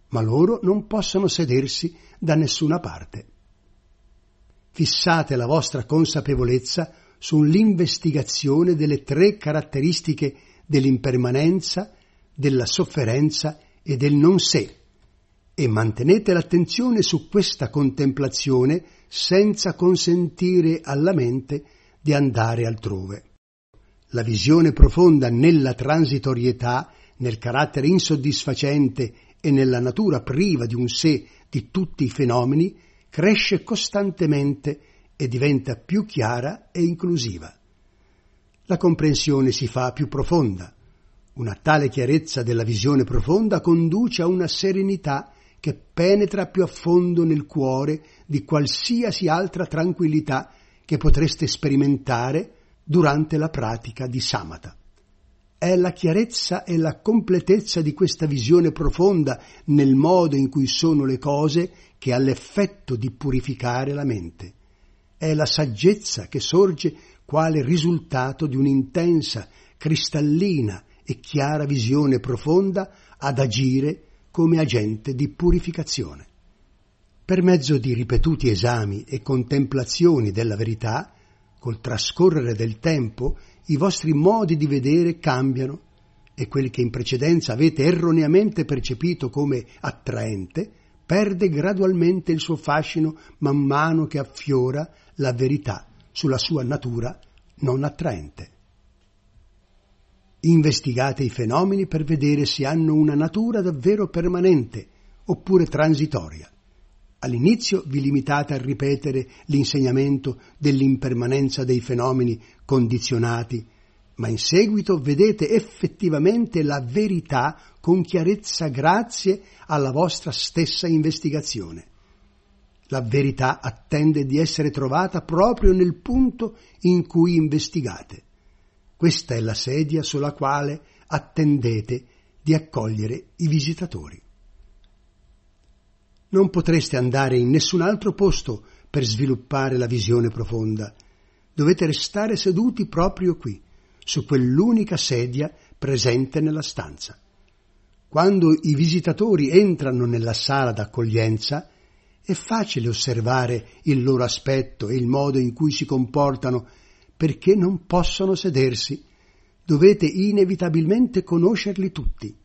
ma 0.10 0.21
loro 0.21 0.60
non 0.63 0.88
possono 0.88 1.28
sedersi 1.28 1.95
da 2.19 2.36
nessuna 2.36 2.80
parte. 2.80 3.26
Fissate 4.71 5.36
la 5.38 5.45
vostra 5.45 5.86
consapevolezza 5.86 6.91
sull'investigazione 7.17 8.76
delle 8.76 9.04
tre 9.04 9.38
caratteristiche 9.38 10.36
dell'impermanenza, 10.65 11.91
della 12.34 12.65
sofferenza 12.65 13.60
e 13.82 13.97
del 13.97 14.13
non 14.13 14.39
sé 14.39 14.80
e 15.58 15.67
mantenete 15.69 16.34
l'attenzione 16.34 17.01
su 17.01 17.30
questa 17.30 17.69
contemplazione 17.69 18.84
senza 19.08 19.73
consentire 19.73 20.82
alla 20.84 21.13
mente 21.13 21.63
di 22.01 22.13
andare 22.13 22.65
altrove. 22.65 23.23
La 24.10 24.21
visione 24.21 24.73
profonda 24.73 25.30
nella 25.30 25.73
transitorietà, 25.73 26.91
nel 27.17 27.38
carattere 27.38 27.88
insoddisfacente 27.88 29.13
e 29.39 29.51
nella 29.51 29.80
natura 29.80 30.21
priva 30.21 30.65
di 30.65 30.75
un 30.75 30.89
sé 30.89 31.25
di 31.49 31.69
tutti 31.71 32.04
i 32.04 32.10
fenomeni 32.10 32.78
cresce 33.10 33.63
costantemente 33.63 34.80
e 35.15 35.28
diventa 35.30 35.78
più 35.78 36.06
chiara 36.06 36.69
e 36.71 36.82
inclusiva. 36.82 37.55
La 38.67 38.78
comprensione 38.78 39.51
si 39.51 39.67
fa 39.67 39.91
più 39.91 40.08
profonda. 40.08 40.73
Una 41.34 41.56
tale 41.62 41.88
chiarezza 41.88 42.41
della 42.41 42.63
visione 42.63 43.04
profonda 43.04 43.62
conduce 43.62 44.23
a 44.23 44.28
una 44.28 44.47
serenità 44.47 45.32
che 45.60 45.75
penetra 45.75 46.47
più 46.47 46.63
a 46.63 46.67
fondo 46.67 47.23
nel 47.23 47.45
cuore 47.45 48.04
di 48.25 48.43
qualsiasi 48.43 49.28
altra 49.28 49.67
tranquillità 49.67 50.51
che 50.84 50.97
potreste 50.97 51.45
sperimentare 51.45 52.54
durante 52.84 53.38
la 53.38 53.49
pratica 53.49 54.08
di 54.08 54.19
samatha. 54.19 54.75
È 55.60 55.75
la 55.75 55.91
chiarezza 55.91 56.63
e 56.63 56.78
la 56.78 56.99
completezza 56.99 57.82
di 57.82 57.93
questa 57.93 58.25
visione 58.25 58.71
profonda 58.71 59.39
nel 59.65 59.93
modo 59.93 60.36
in 60.36 60.49
cui 60.49 60.65
sono 60.65 61.06
le 61.06 61.19
cose 61.19 61.71
che 61.99 62.13
ha 62.13 62.17
l'effetto 62.17 62.95
di 62.95 63.12
purificare 63.12 63.93
la 63.93 64.04
mente. 64.06 64.54
È 65.17 65.34
la 65.34 65.45
saggezza 65.45 66.28
che 66.28 66.39
sorge 66.39 66.93
quale 67.26 67.64
risultato 67.64 68.46
di 68.46 68.56
un'intensa, 68.56 69.50
cristallina 69.78 70.84
e 71.04 71.20
chiara 71.20 71.66
visione 71.66 72.20
profonda 72.20 72.92
ad 73.18 73.40
agire 73.40 74.04
come 74.32 74.60
agente 74.60 75.16
di 75.16 75.30
purificazione. 75.30 76.28
Per 77.26 77.42
mezzo 77.42 77.78
di 77.80 77.94
ripetuti 77.94 78.50
esami 78.50 79.04
e 79.04 79.22
contemplazioni 79.22 80.32
della 80.32 80.56
verità, 80.56 81.12
col 81.60 81.82
trascorrere 81.82 82.54
del 82.54 82.78
tempo, 82.78 83.38
i 83.68 83.78
vostri 83.78 84.14
modi 84.14 84.56
di 84.56 84.68
vedere 84.68 85.18
cambiano 85.18 85.80
e 86.36 86.48
quel 86.48 86.70
che 86.70 86.82
in 86.82 86.92
precedenza 86.92 87.54
avete 87.54 87.84
erroneamente 87.84 88.66
percepito 88.66 89.30
come 89.30 89.66
attraente 89.80 90.70
perde 91.06 91.50
gradualmente 91.50 92.32
il 92.32 92.40
suo 92.40 92.56
fascino 92.56 93.18
man 93.40 93.58
mano 93.58 94.06
che 94.06 94.20
affiora 94.20 94.88
la 95.16 95.34
verità 95.34 95.88
sulla 96.15 96.38
sua 96.38 96.63
natura 96.63 97.19
non 97.56 97.84
attraente. 97.84 98.49
Investigate 100.39 101.23
i 101.23 101.30
fenomeni 101.30 101.88
per 101.88 102.06
vedere 102.06 102.45
se 102.45 102.65
hanno 102.65 102.93
una 102.93 103.15
natura 103.15 103.60
davvero 103.62 104.08
permanente 104.08 104.88
oppure 105.25 105.65
transitoria. 105.65 106.49
All'inizio 107.19 107.84
vi 107.86 107.99
limitate 107.99 108.54
a 108.54 108.58
ripetere 108.58 109.28
l'insegnamento 109.47 110.39
dell'impermanenza 110.58 111.65
dei 111.65 111.82
fenomeni 111.82 112.41
condizionati, 112.63 113.67
ma 114.15 114.30
in 114.30 114.38
seguito 114.38 114.97
vedete 114.97 115.49
effettivamente 115.49 116.63
la 116.63 116.80
verità 116.80 117.60
con 117.82 118.04
chiarezza 118.04 118.69
grazie 118.69 119.41
alla 119.65 119.91
vostra 119.91 120.32
stessa 120.32 120.88
investigazione. 120.88 121.88
La 122.89 123.02
verità 123.02 123.60
attende 123.62 124.26
di 124.26 124.38
essere 124.38 124.69
trovata 124.69 125.21
proprio 125.21 125.74
nel 125.74 125.95
punto 125.95 126.58
in 126.82 127.08
cui 127.08 127.36
investigate. 127.36 128.24
Questa 128.95 129.36
è 129.36 129.39
la 129.39 129.54
sedia 129.54 130.04
sulla 130.04 130.34
quale 130.34 130.82
attendete 131.08 132.06
di 132.41 132.54
accogliere 132.54 133.30
i 133.38 133.48
visitatori. 133.48 134.21
Non 136.30 136.50
potreste 136.50 136.98
andare 136.98 137.38
in 137.38 137.50
nessun 137.50 137.82
altro 137.82 138.13
posto 138.13 138.65
per 138.89 139.04
sviluppare 139.04 139.78
la 139.78 139.88
visione 139.88 140.30
profonda. 140.30 140.93
Dovete 141.54 141.86
restare 141.86 142.36
seduti 142.36 142.88
proprio 142.88 143.36
qui, 143.36 143.62
su 144.00 144.26
quell'unica 144.26 144.98
sedia 144.98 145.52
presente 145.78 146.41
nella 146.41 146.62
stanza. 146.62 147.17
Quando 148.08 148.54
i 148.54 148.76
visitatori 148.76 149.50
entrano 149.50 150.06
nella 150.06 150.34
sala 150.34 150.71
d'accoglienza, 150.71 151.69
è 152.26 152.34
facile 152.34 152.90
osservare 152.90 153.68
il 153.84 154.02
loro 154.02 154.24
aspetto 154.24 154.90
e 154.90 154.96
il 154.96 155.06
modo 155.06 155.38
in 155.38 155.54
cui 155.54 155.72
si 155.72 155.86
comportano 155.86 156.68
perché 157.16 157.56
non 157.56 157.86
possono 157.86 158.34
sedersi. 158.34 159.04
Dovete 159.64 160.08
inevitabilmente 160.08 161.24
conoscerli 161.24 161.92
tutti. 161.92 162.36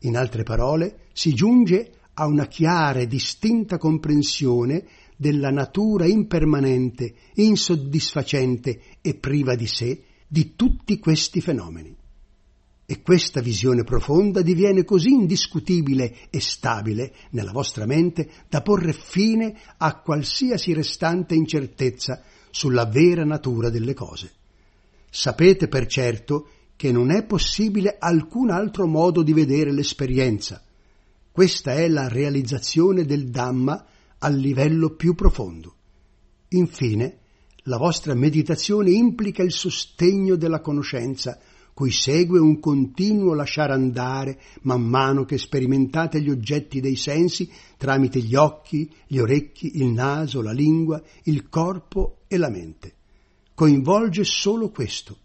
In 0.00 0.16
altre 0.16 0.44
parole, 0.44 1.06
si 1.12 1.34
giunge 1.34 1.92
a 2.14 2.26
una 2.26 2.46
chiara 2.46 3.00
e 3.00 3.06
distinta 3.06 3.78
comprensione 3.78 4.86
della 5.16 5.50
natura 5.50 6.06
impermanente, 6.06 7.14
insoddisfacente 7.34 8.80
e 9.00 9.14
priva 9.14 9.54
di 9.56 9.66
sé 9.66 10.02
di 10.28 10.54
tutti 10.54 10.98
questi 10.98 11.40
fenomeni. 11.40 11.94
E 12.88 13.02
questa 13.02 13.40
visione 13.40 13.82
profonda 13.82 14.42
diviene 14.42 14.84
così 14.84 15.08
indiscutibile 15.08 16.28
e 16.30 16.40
stabile 16.40 17.12
nella 17.30 17.50
vostra 17.50 17.84
mente 17.84 18.30
da 18.48 18.62
porre 18.62 18.92
fine 18.92 19.58
a 19.78 20.00
qualsiasi 20.00 20.72
restante 20.72 21.34
incertezza 21.34 22.22
sulla 22.50 22.86
vera 22.86 23.24
natura 23.24 23.70
delle 23.70 23.92
cose. 23.92 24.32
Sapete 25.10 25.66
per 25.66 25.86
certo 25.86 26.48
che 26.76 26.92
non 26.92 27.10
è 27.10 27.24
possibile 27.24 27.96
alcun 27.98 28.50
altro 28.50 28.86
modo 28.86 29.22
di 29.22 29.32
vedere 29.32 29.72
l'esperienza. 29.72 30.62
Questa 31.32 31.74
è 31.74 31.88
la 31.88 32.06
realizzazione 32.06 33.04
del 33.04 33.30
Dhamma 33.30 33.84
al 34.18 34.36
livello 34.36 34.90
più 34.90 35.14
profondo. 35.14 35.74
Infine, 36.50 37.18
la 37.64 37.78
vostra 37.78 38.14
meditazione 38.14 38.90
implica 38.92 39.42
il 39.42 39.52
sostegno 39.52 40.36
della 40.36 40.60
conoscenza 40.60 41.40
cui 41.76 41.90
segue 41.90 42.38
un 42.38 42.58
continuo 42.58 43.34
lasciare 43.34 43.74
andare 43.74 44.40
man 44.62 44.80
mano 44.80 45.26
che 45.26 45.36
sperimentate 45.36 46.22
gli 46.22 46.30
oggetti 46.30 46.80
dei 46.80 46.96
sensi 46.96 47.52
tramite 47.76 48.18
gli 48.18 48.34
occhi, 48.34 48.90
gli 49.06 49.18
orecchi, 49.18 49.76
il 49.76 49.88
naso, 49.88 50.40
la 50.40 50.52
lingua, 50.52 51.02
il 51.24 51.50
corpo 51.50 52.20
e 52.28 52.38
la 52.38 52.48
mente. 52.48 52.94
Coinvolge 53.52 54.24
solo 54.24 54.70
questo 54.70 55.18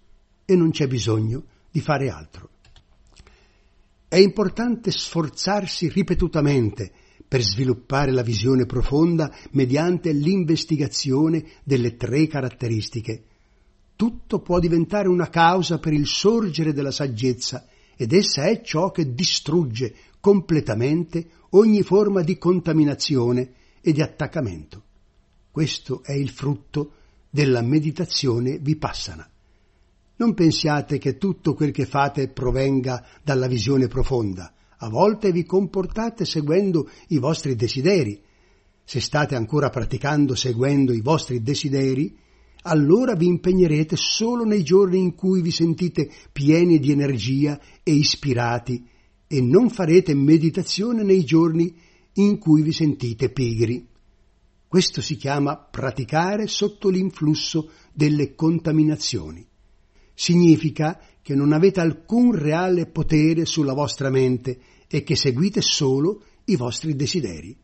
e 0.44 0.58
non 0.58 0.72
c'è 0.72 0.88
bisogno 0.88 1.46
di 1.72 1.80
fare 1.80 2.10
altro. 2.10 2.50
È 4.10 4.18
importante 4.18 4.92
sforzarsi 4.92 5.88
ripetutamente 5.88 6.92
per 7.30 7.42
sviluppare 7.42 8.12
la 8.12 8.24
visione 8.24 8.66
profonda 8.66 9.34
mediante 9.52 10.12
l'investigazione 10.12 11.46
delle 11.64 11.96
tre 11.96 12.28
caratteristiche 12.28 13.24
tutto 14.02 14.40
può 14.40 14.58
diventare 14.58 15.08
una 15.08 15.30
causa 15.30 15.78
per 15.78 15.94
il 15.94 16.08
sorgere 16.08 16.74
della 16.74 16.90
saggezza 16.90 17.68
ed 17.96 18.14
essa 18.14 18.46
è 18.46 18.62
ciò 18.64 18.90
che 18.90 19.14
distrugge 19.14 19.94
completamente 20.20 21.30
ogni 21.52 21.84
forma 21.84 22.24
di 22.24 22.40
contaminazione 22.40 23.52
e 23.80 23.92
di 23.92 24.02
attaccamento. 24.02 24.82
Questo 25.52 26.02
è 26.02 26.14
il 26.14 26.32
frutto 26.32 26.94
della 27.30 27.62
meditazione 27.62 28.58
vipassana. 28.58 29.30
Non 30.16 30.34
pensiate 30.34 30.98
che 30.98 31.20
tutto 31.20 31.54
quel 31.54 31.70
che 31.70 31.86
fate 31.86 32.28
provenga 32.28 33.06
dalla 33.22 33.46
visione 33.46 33.86
profonda. 33.86 34.52
A 34.78 34.90
volte 34.90 35.32
vi 35.32 35.46
comportate 35.46 36.26
seguendo 36.26 36.90
i 37.10 37.20
vostri 37.20 37.56
desideri. 37.56 38.20
Se 38.84 39.00
state 39.00 39.36
ancora 39.36 39.70
praticando 39.70 40.34
seguendo 40.34 40.92
i 40.92 41.02
vostri 41.02 41.44
desideri, 41.44 42.18
allora 42.63 43.15
vi 43.15 43.28
impegnerete 43.28 43.95
solo 43.95 44.43
nei 44.43 44.63
giorni 44.63 45.00
in 45.00 45.15
cui 45.15 45.41
vi 45.41 45.52
sentite 45.52 46.12
pieni 46.32 46.80
di 46.80 46.91
energia 46.91 47.60
e 47.84 47.93
ispirati 47.93 48.86
e 49.28 49.41
non 49.41 49.69
farete 49.69 50.13
meditazione 50.13 51.04
nei 51.04 51.24
giorni 51.24 51.74
in 52.13 52.38
cui 52.38 52.62
vi 52.62 52.71
sentite 52.71 53.30
pigri. 53.30 53.88
Questo 54.67 55.02
si 55.02 55.15
chiama 55.15 55.58
praticare 55.58 56.47
sotto 56.47 56.89
l'influsso 56.89 57.69
delle 57.93 58.36
contaminazioni. 58.36 59.45
Significa 60.13 61.00
che 61.21 61.36
non 61.36 61.52
avete 61.52 61.80
alcun 61.80 62.34
reale 62.34 62.86
potere 62.86 63.45
sulla 63.45 63.74
vostra 63.74 64.10
mente 64.10 64.60
e 64.88 65.04
che 65.04 65.15
seguite 65.15 65.62
solo 65.62 66.24
i 66.45 66.56
vostri 66.56 66.95
desideri. 66.95 67.56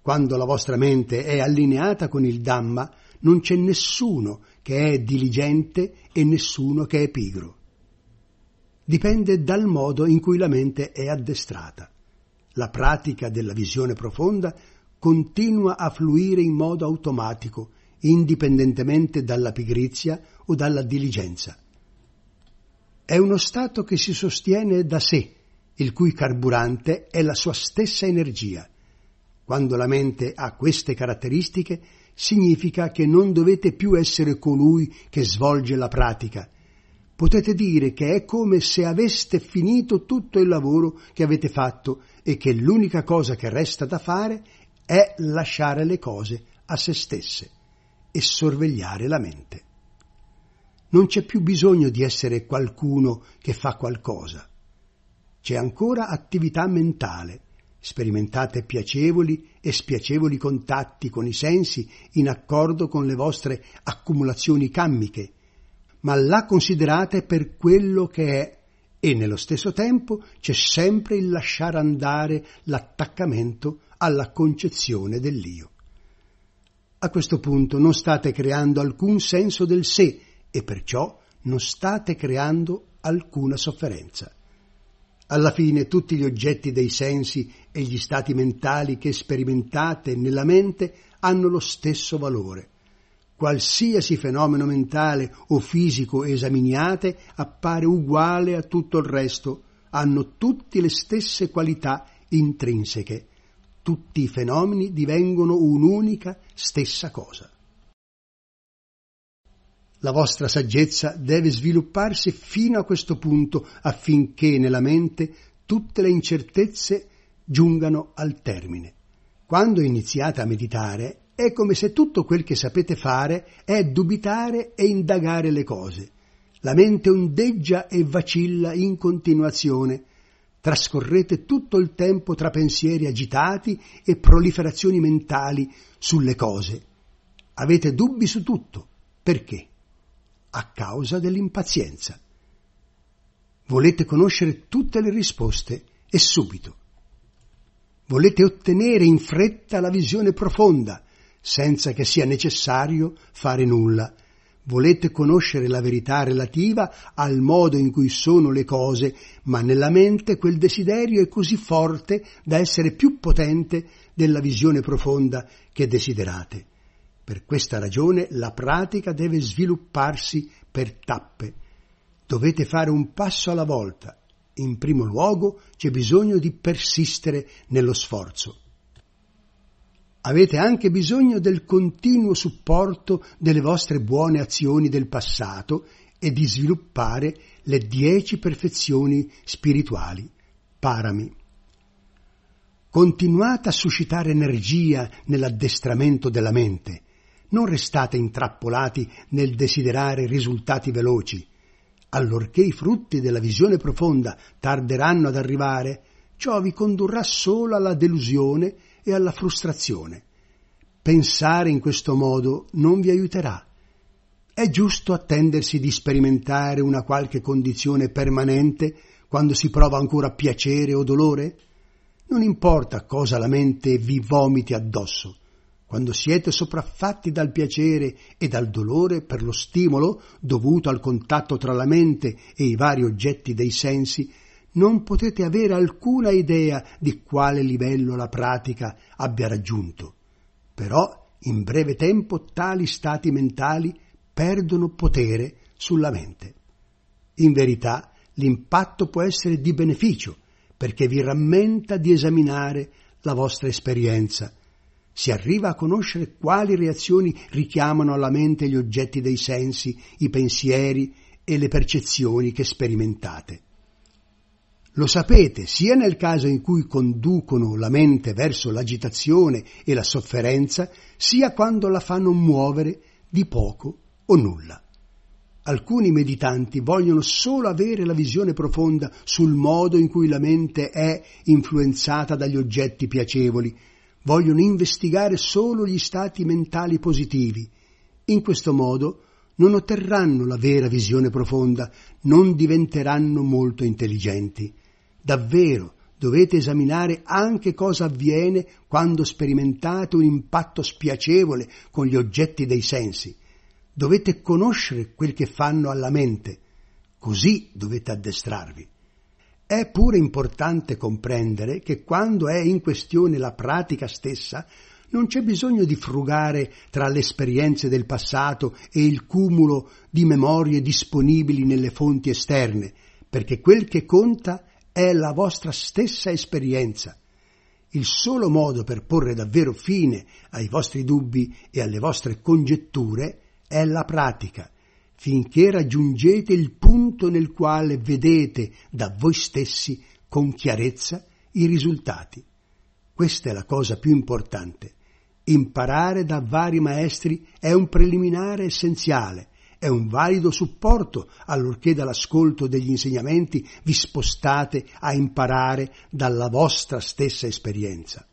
Quando 0.00 0.36
la 0.36 0.44
vostra 0.44 0.76
mente 0.76 1.24
è 1.24 1.40
allineata 1.40 2.08
con 2.08 2.24
il 2.24 2.40
Dhamma, 2.40 2.90
non 3.24 3.40
c'è 3.40 3.56
nessuno 3.56 4.42
che 4.62 4.92
è 4.92 4.98
diligente 5.00 5.94
e 6.12 6.24
nessuno 6.24 6.84
che 6.84 7.02
è 7.02 7.10
pigro. 7.10 7.56
Dipende 8.84 9.42
dal 9.42 9.64
modo 9.66 10.06
in 10.06 10.20
cui 10.20 10.38
la 10.38 10.48
mente 10.48 10.92
è 10.92 11.08
addestrata. 11.08 11.90
La 12.52 12.68
pratica 12.68 13.28
della 13.28 13.52
visione 13.52 13.94
profonda 13.94 14.54
continua 14.98 15.76
a 15.76 15.90
fluire 15.90 16.40
in 16.40 16.54
modo 16.54 16.84
automatico, 16.84 17.70
indipendentemente 18.00 19.24
dalla 19.24 19.52
pigrizia 19.52 20.20
o 20.46 20.54
dalla 20.54 20.82
diligenza. 20.82 21.56
È 23.04 23.16
uno 23.16 23.36
stato 23.36 23.82
che 23.84 23.96
si 23.96 24.14
sostiene 24.14 24.84
da 24.84 25.00
sé, 25.00 25.34
il 25.74 25.92
cui 25.92 26.12
carburante 26.12 27.06
è 27.06 27.22
la 27.22 27.34
sua 27.34 27.52
stessa 27.52 28.06
energia. 28.06 28.68
Quando 29.44 29.76
la 29.76 29.86
mente 29.86 30.32
ha 30.34 30.54
queste 30.54 30.94
caratteristiche, 30.94 31.80
significa 32.14 32.90
che 32.90 33.06
non 33.06 33.32
dovete 33.32 33.72
più 33.72 33.98
essere 33.98 34.38
colui 34.38 34.92
che 35.10 35.24
svolge 35.24 35.76
la 35.76 35.88
pratica. 35.88 36.48
Potete 37.16 37.54
dire 37.54 37.92
che 37.92 38.14
è 38.14 38.24
come 38.24 38.60
se 38.60 38.84
aveste 38.84 39.38
finito 39.38 40.04
tutto 40.04 40.38
il 40.38 40.48
lavoro 40.48 40.98
che 41.12 41.22
avete 41.22 41.48
fatto 41.48 42.02
e 42.22 42.36
che 42.36 42.52
l'unica 42.52 43.02
cosa 43.04 43.36
che 43.36 43.48
resta 43.50 43.84
da 43.84 43.98
fare 43.98 44.42
è 44.84 45.14
lasciare 45.18 45.84
le 45.84 45.98
cose 45.98 46.44
a 46.66 46.76
se 46.76 46.92
stesse 46.92 47.50
e 48.10 48.20
sorvegliare 48.20 49.06
la 49.06 49.18
mente. 49.18 49.62
Non 50.90 51.06
c'è 51.06 51.24
più 51.24 51.40
bisogno 51.40 51.88
di 51.88 52.02
essere 52.02 52.46
qualcuno 52.46 53.24
che 53.40 53.52
fa 53.52 53.76
qualcosa. 53.76 54.48
C'è 55.40 55.56
ancora 55.56 56.08
attività 56.08 56.66
mentale 56.66 57.43
Sperimentate 57.86 58.62
piacevoli 58.62 59.46
e 59.60 59.70
spiacevoli 59.70 60.38
contatti 60.38 61.10
con 61.10 61.26
i 61.26 61.34
sensi 61.34 61.86
in 62.12 62.30
accordo 62.30 62.88
con 62.88 63.04
le 63.04 63.14
vostre 63.14 63.62
accumulazioni 63.82 64.70
kammiche, 64.70 65.32
ma 66.00 66.14
la 66.14 66.46
considerate 66.46 67.24
per 67.24 67.58
quello 67.58 68.06
che 68.06 68.40
è 68.40 68.58
e 69.00 69.12
nello 69.12 69.36
stesso 69.36 69.74
tempo 69.74 70.22
c'è 70.40 70.54
sempre 70.54 71.18
il 71.18 71.28
lasciare 71.28 71.76
andare 71.76 72.46
l'attaccamento 72.62 73.80
alla 73.98 74.30
concezione 74.30 75.20
dell'io. 75.20 75.72
A 77.00 77.10
questo 77.10 77.38
punto 77.38 77.76
non 77.76 77.92
state 77.92 78.32
creando 78.32 78.80
alcun 78.80 79.20
senso 79.20 79.66
del 79.66 79.84
sé 79.84 80.20
e 80.50 80.62
perciò 80.62 81.20
non 81.42 81.60
state 81.60 82.16
creando 82.16 82.92
alcuna 83.02 83.58
sofferenza. 83.58 84.33
Alla 85.34 85.50
fine 85.50 85.88
tutti 85.88 86.14
gli 86.14 86.22
oggetti 86.22 86.70
dei 86.70 86.88
sensi 86.90 87.52
e 87.72 87.82
gli 87.82 87.98
stati 87.98 88.34
mentali 88.34 88.98
che 88.98 89.12
sperimentate 89.12 90.14
nella 90.14 90.44
mente 90.44 90.94
hanno 91.18 91.48
lo 91.48 91.58
stesso 91.58 92.18
valore. 92.18 92.68
Qualsiasi 93.34 94.16
fenomeno 94.16 94.64
mentale 94.64 95.34
o 95.48 95.58
fisico 95.58 96.22
esaminiate 96.22 97.18
appare 97.34 97.84
uguale 97.84 98.54
a 98.54 98.62
tutto 98.62 98.98
il 98.98 99.06
resto, 99.06 99.62
hanno 99.90 100.36
tutti 100.38 100.80
le 100.80 100.88
stesse 100.88 101.50
qualità 101.50 102.06
intrinseche. 102.28 103.26
tutti 103.82 104.22
i 104.22 104.28
fenomeni 104.28 104.92
divengono 104.92 105.56
un'unica 105.56 106.38
stessa 106.54 107.10
cosa. 107.10 107.50
La 110.04 110.12
vostra 110.12 110.48
saggezza 110.48 111.16
deve 111.18 111.50
svilupparsi 111.50 112.30
fino 112.30 112.78
a 112.78 112.84
questo 112.84 113.16
punto 113.16 113.66
affinché 113.80 114.58
nella 114.58 114.80
mente 114.80 115.34
tutte 115.64 116.02
le 116.02 116.10
incertezze 116.10 117.06
giungano 117.42 118.10
al 118.12 118.42
termine. 118.42 118.92
Quando 119.46 119.80
iniziate 119.80 120.42
a 120.42 120.44
meditare 120.44 121.20
è 121.34 121.54
come 121.54 121.72
se 121.72 121.94
tutto 121.94 122.24
quel 122.24 122.44
che 122.44 122.54
sapete 122.54 122.96
fare 122.96 123.46
è 123.64 123.82
dubitare 123.82 124.74
e 124.74 124.84
indagare 124.84 125.50
le 125.50 125.64
cose. 125.64 126.10
La 126.60 126.74
mente 126.74 127.08
ondeggia 127.08 127.88
e 127.88 128.04
vacilla 128.04 128.74
in 128.74 128.98
continuazione. 128.98 130.02
Trascorrete 130.60 131.46
tutto 131.46 131.78
il 131.78 131.94
tempo 131.94 132.34
tra 132.34 132.50
pensieri 132.50 133.06
agitati 133.06 133.80
e 134.04 134.16
proliferazioni 134.16 135.00
mentali 135.00 135.66
sulle 135.98 136.34
cose. 136.34 136.82
Avete 137.54 137.94
dubbi 137.94 138.26
su 138.26 138.42
tutto. 138.42 138.86
Perché? 139.22 139.68
A 140.56 140.70
causa 140.72 141.18
dell'impazienza. 141.18 142.16
Volete 143.66 144.04
conoscere 144.04 144.68
tutte 144.68 145.00
le 145.00 145.10
risposte 145.10 145.82
e 146.08 146.16
subito. 146.16 146.76
Volete 148.06 148.44
ottenere 148.44 149.04
in 149.04 149.18
fretta 149.18 149.80
la 149.80 149.90
visione 149.90 150.32
profonda, 150.32 151.02
senza 151.40 151.92
che 151.92 152.04
sia 152.04 152.24
necessario 152.24 153.14
fare 153.32 153.64
nulla. 153.64 154.14
Volete 154.66 155.10
conoscere 155.10 155.66
la 155.66 155.80
verità 155.80 156.22
relativa 156.22 157.12
al 157.14 157.40
modo 157.40 157.76
in 157.76 157.90
cui 157.90 158.08
sono 158.08 158.52
le 158.52 158.64
cose, 158.64 159.12
ma 159.44 159.60
nella 159.60 159.90
mente 159.90 160.38
quel 160.38 160.56
desiderio 160.56 161.20
è 161.20 161.26
così 161.26 161.56
forte 161.56 162.24
da 162.44 162.58
essere 162.58 162.92
più 162.92 163.18
potente 163.18 163.88
della 164.14 164.38
visione 164.38 164.82
profonda 164.82 165.48
che 165.72 165.88
desiderate. 165.88 166.66
Per 167.24 167.44
questa 167.44 167.78
ragione 167.78 168.28
la 168.30 168.52
pratica 168.52 169.12
deve 169.12 169.40
svilupparsi 169.40 170.50
per 170.70 170.98
tappe. 170.98 171.54
Dovete 172.26 172.64
fare 172.64 172.90
un 172.90 173.12
passo 173.12 173.50
alla 173.50 173.64
volta. 173.64 174.20
In 174.54 174.78
primo 174.78 175.04
luogo 175.04 175.60
c'è 175.76 175.90
bisogno 175.90 176.38
di 176.38 176.52
persistere 176.52 177.48
nello 177.68 177.94
sforzo 177.94 178.58
avete 180.26 180.56
anche 180.56 180.90
bisogno 180.90 181.38
del 181.38 181.64
continuo 181.64 182.34
supporto 182.34 183.24
delle 183.38 183.60
vostre 183.60 184.00
buone 184.00 184.40
azioni 184.40 184.88
del 184.88 185.06
passato 185.06 185.86
e 186.18 186.32
di 186.32 186.46
sviluppare 186.46 187.36
le 187.64 187.78
dieci 187.78 188.38
perfezioni 188.38 189.30
spirituali, 189.44 190.30
parami. 190.78 191.30
Continuate 192.88 193.68
a 193.68 193.72
suscitare 193.72 194.30
energia 194.30 195.10
nell'addestramento 195.26 196.30
della 196.30 196.52
mente. 196.52 197.02
Non 197.54 197.66
restate 197.66 198.16
intrappolati 198.16 199.08
nel 199.28 199.54
desiderare 199.54 200.26
risultati 200.26 200.90
veloci. 200.90 201.46
Allorché 202.08 202.62
i 202.62 202.72
frutti 202.72 203.20
della 203.20 203.38
visione 203.38 203.76
profonda 203.76 204.36
tarderanno 204.58 205.28
ad 205.28 205.36
arrivare, 205.36 206.02
ciò 206.34 206.60
vi 206.60 206.72
condurrà 206.72 207.22
solo 207.22 207.76
alla 207.76 207.94
delusione 207.94 208.74
e 209.04 209.14
alla 209.14 209.30
frustrazione. 209.30 210.24
Pensare 211.00 211.70
in 211.70 211.78
questo 211.78 212.16
modo 212.16 212.66
non 212.72 213.00
vi 213.00 213.10
aiuterà. 213.10 213.64
È 214.52 214.68
giusto 214.68 215.12
attendersi 215.12 215.78
di 215.78 215.92
sperimentare 215.92 216.80
una 216.80 217.04
qualche 217.04 217.40
condizione 217.40 218.08
permanente 218.08 218.96
quando 219.28 219.54
si 219.54 219.70
prova 219.70 219.96
ancora 219.96 220.32
piacere 220.32 220.92
o 220.92 221.04
dolore? 221.04 221.56
Non 222.30 222.42
importa 222.42 223.04
cosa 223.04 223.38
la 223.38 223.46
mente 223.46 223.96
vi 223.96 224.18
vomiti 224.18 224.74
addosso. 224.74 225.36
Quando 225.94 226.12
siete 226.12 226.50
sopraffatti 226.50 227.30
dal 227.30 227.52
piacere 227.52 228.16
e 228.36 228.48
dal 228.48 228.68
dolore 228.68 229.22
per 229.22 229.44
lo 229.44 229.52
stimolo 229.52 230.22
dovuto 230.40 230.88
al 230.88 230.98
contatto 230.98 231.56
tra 231.56 231.72
la 231.72 231.86
mente 231.86 232.36
e 232.56 232.64
i 232.64 232.74
vari 232.74 233.04
oggetti 233.04 233.54
dei 233.54 233.70
sensi, 233.70 234.28
non 234.72 235.04
potete 235.04 235.44
avere 235.44 235.72
alcuna 235.72 236.30
idea 236.30 236.84
di 236.98 237.22
quale 237.22 237.62
livello 237.62 238.16
la 238.16 238.26
pratica 238.26 238.98
abbia 239.18 239.46
raggiunto. 239.46 240.14
Però 240.74 241.36
in 241.42 241.62
breve 241.62 241.94
tempo 241.94 242.42
tali 242.42 242.86
stati 242.86 243.30
mentali 243.30 243.96
perdono 244.32 244.88
potere 244.88 245.58
sulla 245.76 246.10
mente. 246.10 246.54
In 247.34 247.52
verità 247.52 248.10
l'impatto 248.32 249.06
può 249.06 249.22
essere 249.22 249.60
di 249.60 249.72
beneficio 249.72 250.38
perché 250.76 251.06
vi 251.06 251.22
rammenta 251.22 251.98
di 251.98 252.10
esaminare 252.10 252.90
la 253.20 253.34
vostra 253.34 253.68
esperienza. 253.68 254.52
Si 255.16 255.30
arriva 255.30 255.68
a 255.68 255.74
conoscere 255.76 256.34
quali 256.36 256.74
reazioni 256.74 257.32
richiamano 257.50 258.12
alla 258.12 258.30
mente 258.30 258.68
gli 258.68 258.74
oggetti 258.74 259.20
dei 259.20 259.36
sensi, 259.36 259.96
i 260.18 260.28
pensieri 260.28 261.14
e 261.44 261.56
le 261.56 261.68
percezioni 261.68 262.50
che 262.50 262.64
sperimentate. 262.64 263.60
Lo 264.94 265.06
sapete 265.06 265.66
sia 265.66 265.94
nel 265.94 266.16
caso 266.16 266.48
in 266.48 266.60
cui 266.60 266.86
conducono 266.86 267.76
la 267.76 267.88
mente 267.88 268.32
verso 268.32 268.72
l'agitazione 268.72 269.62
e 269.84 269.94
la 269.94 270.02
sofferenza, 270.02 270.90
sia 271.16 271.52
quando 271.52 271.88
la 271.88 272.00
fanno 272.00 272.32
muovere 272.32 273.00
di 273.28 273.46
poco 273.46 273.98
o 274.26 274.36
nulla. 274.36 274.82
Alcuni 275.66 276.10
meditanti 276.10 276.80
vogliono 276.80 277.20
solo 277.20 277.68
avere 277.68 278.04
la 278.04 278.12
visione 278.12 278.52
profonda 278.52 279.10
sul 279.22 279.54
modo 279.54 279.96
in 279.96 280.08
cui 280.08 280.28
la 280.28 280.38
mente 280.38 280.90
è 280.90 281.22
influenzata 281.44 282.34
dagli 282.34 282.56
oggetti 282.56 283.08
piacevoli, 283.08 283.76
vogliono 284.24 284.60
investigare 284.60 285.36
solo 285.36 285.86
gli 285.86 285.98
stati 285.98 286.44
mentali 286.44 286.98
positivi. 286.98 287.68
In 288.26 288.42
questo 288.42 288.72
modo 288.72 289.22
non 289.56 289.74
otterranno 289.74 290.44
la 290.44 290.56
vera 290.56 290.88
visione 290.88 291.30
profonda, 291.30 291.90
non 292.22 292.54
diventeranno 292.54 293.42
molto 293.42 293.84
intelligenti. 293.84 294.72
Davvero 295.20 295.94
dovete 296.18 296.56
esaminare 296.56 297.20
anche 297.24 297.74
cosa 297.74 298.06
avviene 298.06 298.66
quando 298.88 299.24
sperimentate 299.24 300.16
un 300.16 300.24
impatto 300.24 300.82
spiacevole 300.82 301.68
con 301.90 302.06
gli 302.06 302.16
oggetti 302.16 302.66
dei 302.66 302.82
sensi. 302.82 303.34
Dovete 303.92 304.40
conoscere 304.40 305.12
quel 305.14 305.34
che 305.34 305.46
fanno 305.46 305.90
alla 305.90 306.10
mente, 306.10 306.58
così 307.18 307.70
dovete 307.72 308.10
addestrarvi. 308.10 308.88
È 309.66 309.90
pure 309.90 310.18
importante 310.18 310.98
comprendere 310.98 311.80
che 311.80 312.04
quando 312.04 312.48
è 312.48 312.58
in 312.58 312.82
questione 312.82 313.38
la 313.38 313.52
pratica 313.52 314.06
stessa, 314.06 314.66
non 315.08 315.26
c'è 315.26 315.42
bisogno 315.42 315.84
di 315.84 315.94
frugare 315.94 316.70
tra 316.90 317.08
le 317.08 317.20
esperienze 317.20 317.88
del 317.88 318.04
passato 318.04 318.76
e 318.92 319.04
il 319.04 319.24
cumulo 319.24 319.90
di 320.10 320.26
memorie 320.26 320.82
disponibili 320.82 321.64
nelle 321.64 321.90
fonti 321.90 322.28
esterne, 322.28 322.92
perché 323.30 323.60
quel 323.60 323.86
che 323.86 324.04
conta 324.04 324.64
è 324.92 325.12
la 325.14 325.32
vostra 325.32 325.72
stessa 325.72 326.30
esperienza. 326.30 327.18
Il 327.90 328.04
solo 328.04 328.50
modo 328.50 328.84
per 328.84 329.06
porre 329.06 329.34
davvero 329.34 329.72
fine 329.72 330.26
ai 330.50 330.68
vostri 330.68 331.04
dubbi 331.04 331.56
e 331.70 331.80
alle 331.80 332.00
vostre 332.00 332.42
congetture 332.42 333.38
è 333.66 333.84
la 333.84 334.04
pratica, 334.04 334.70
finché 335.24 335.70
raggiungete 335.70 336.52
il 336.52 336.72
punto 336.72 337.30
nel 337.30 337.50
quale 337.50 337.96
vedete 337.96 338.72
da 338.90 339.10
voi 339.18 339.32
stessi 339.32 339.98
con 340.28 340.52
chiarezza 340.52 341.24
i 341.52 341.64
risultati. 341.64 342.44
Questa 343.14 343.48
è 343.48 343.54
la 343.54 343.64
cosa 343.64 343.96
più 343.96 344.10
importante. 344.10 344.92
Imparare 345.44 346.24
da 346.24 346.44
vari 346.46 346.78
maestri 346.78 347.42
è 347.58 347.72
un 347.72 347.88
preliminare 347.88 348.64
essenziale 348.64 349.48
è 349.78 349.88
un 349.88 350.08
valido 350.08 350.50
supporto 350.50 351.28
allorché 351.44 351.92
dall'ascolto 351.94 352.66
degli 352.66 352.88
insegnamenti 352.88 353.66
vi 353.82 353.92
spostate 353.92 354.86
a 355.00 355.12
imparare 355.12 355.92
dalla 356.08 356.48
vostra 356.48 357.00
stessa 357.00 357.46
esperienza. 357.46 358.26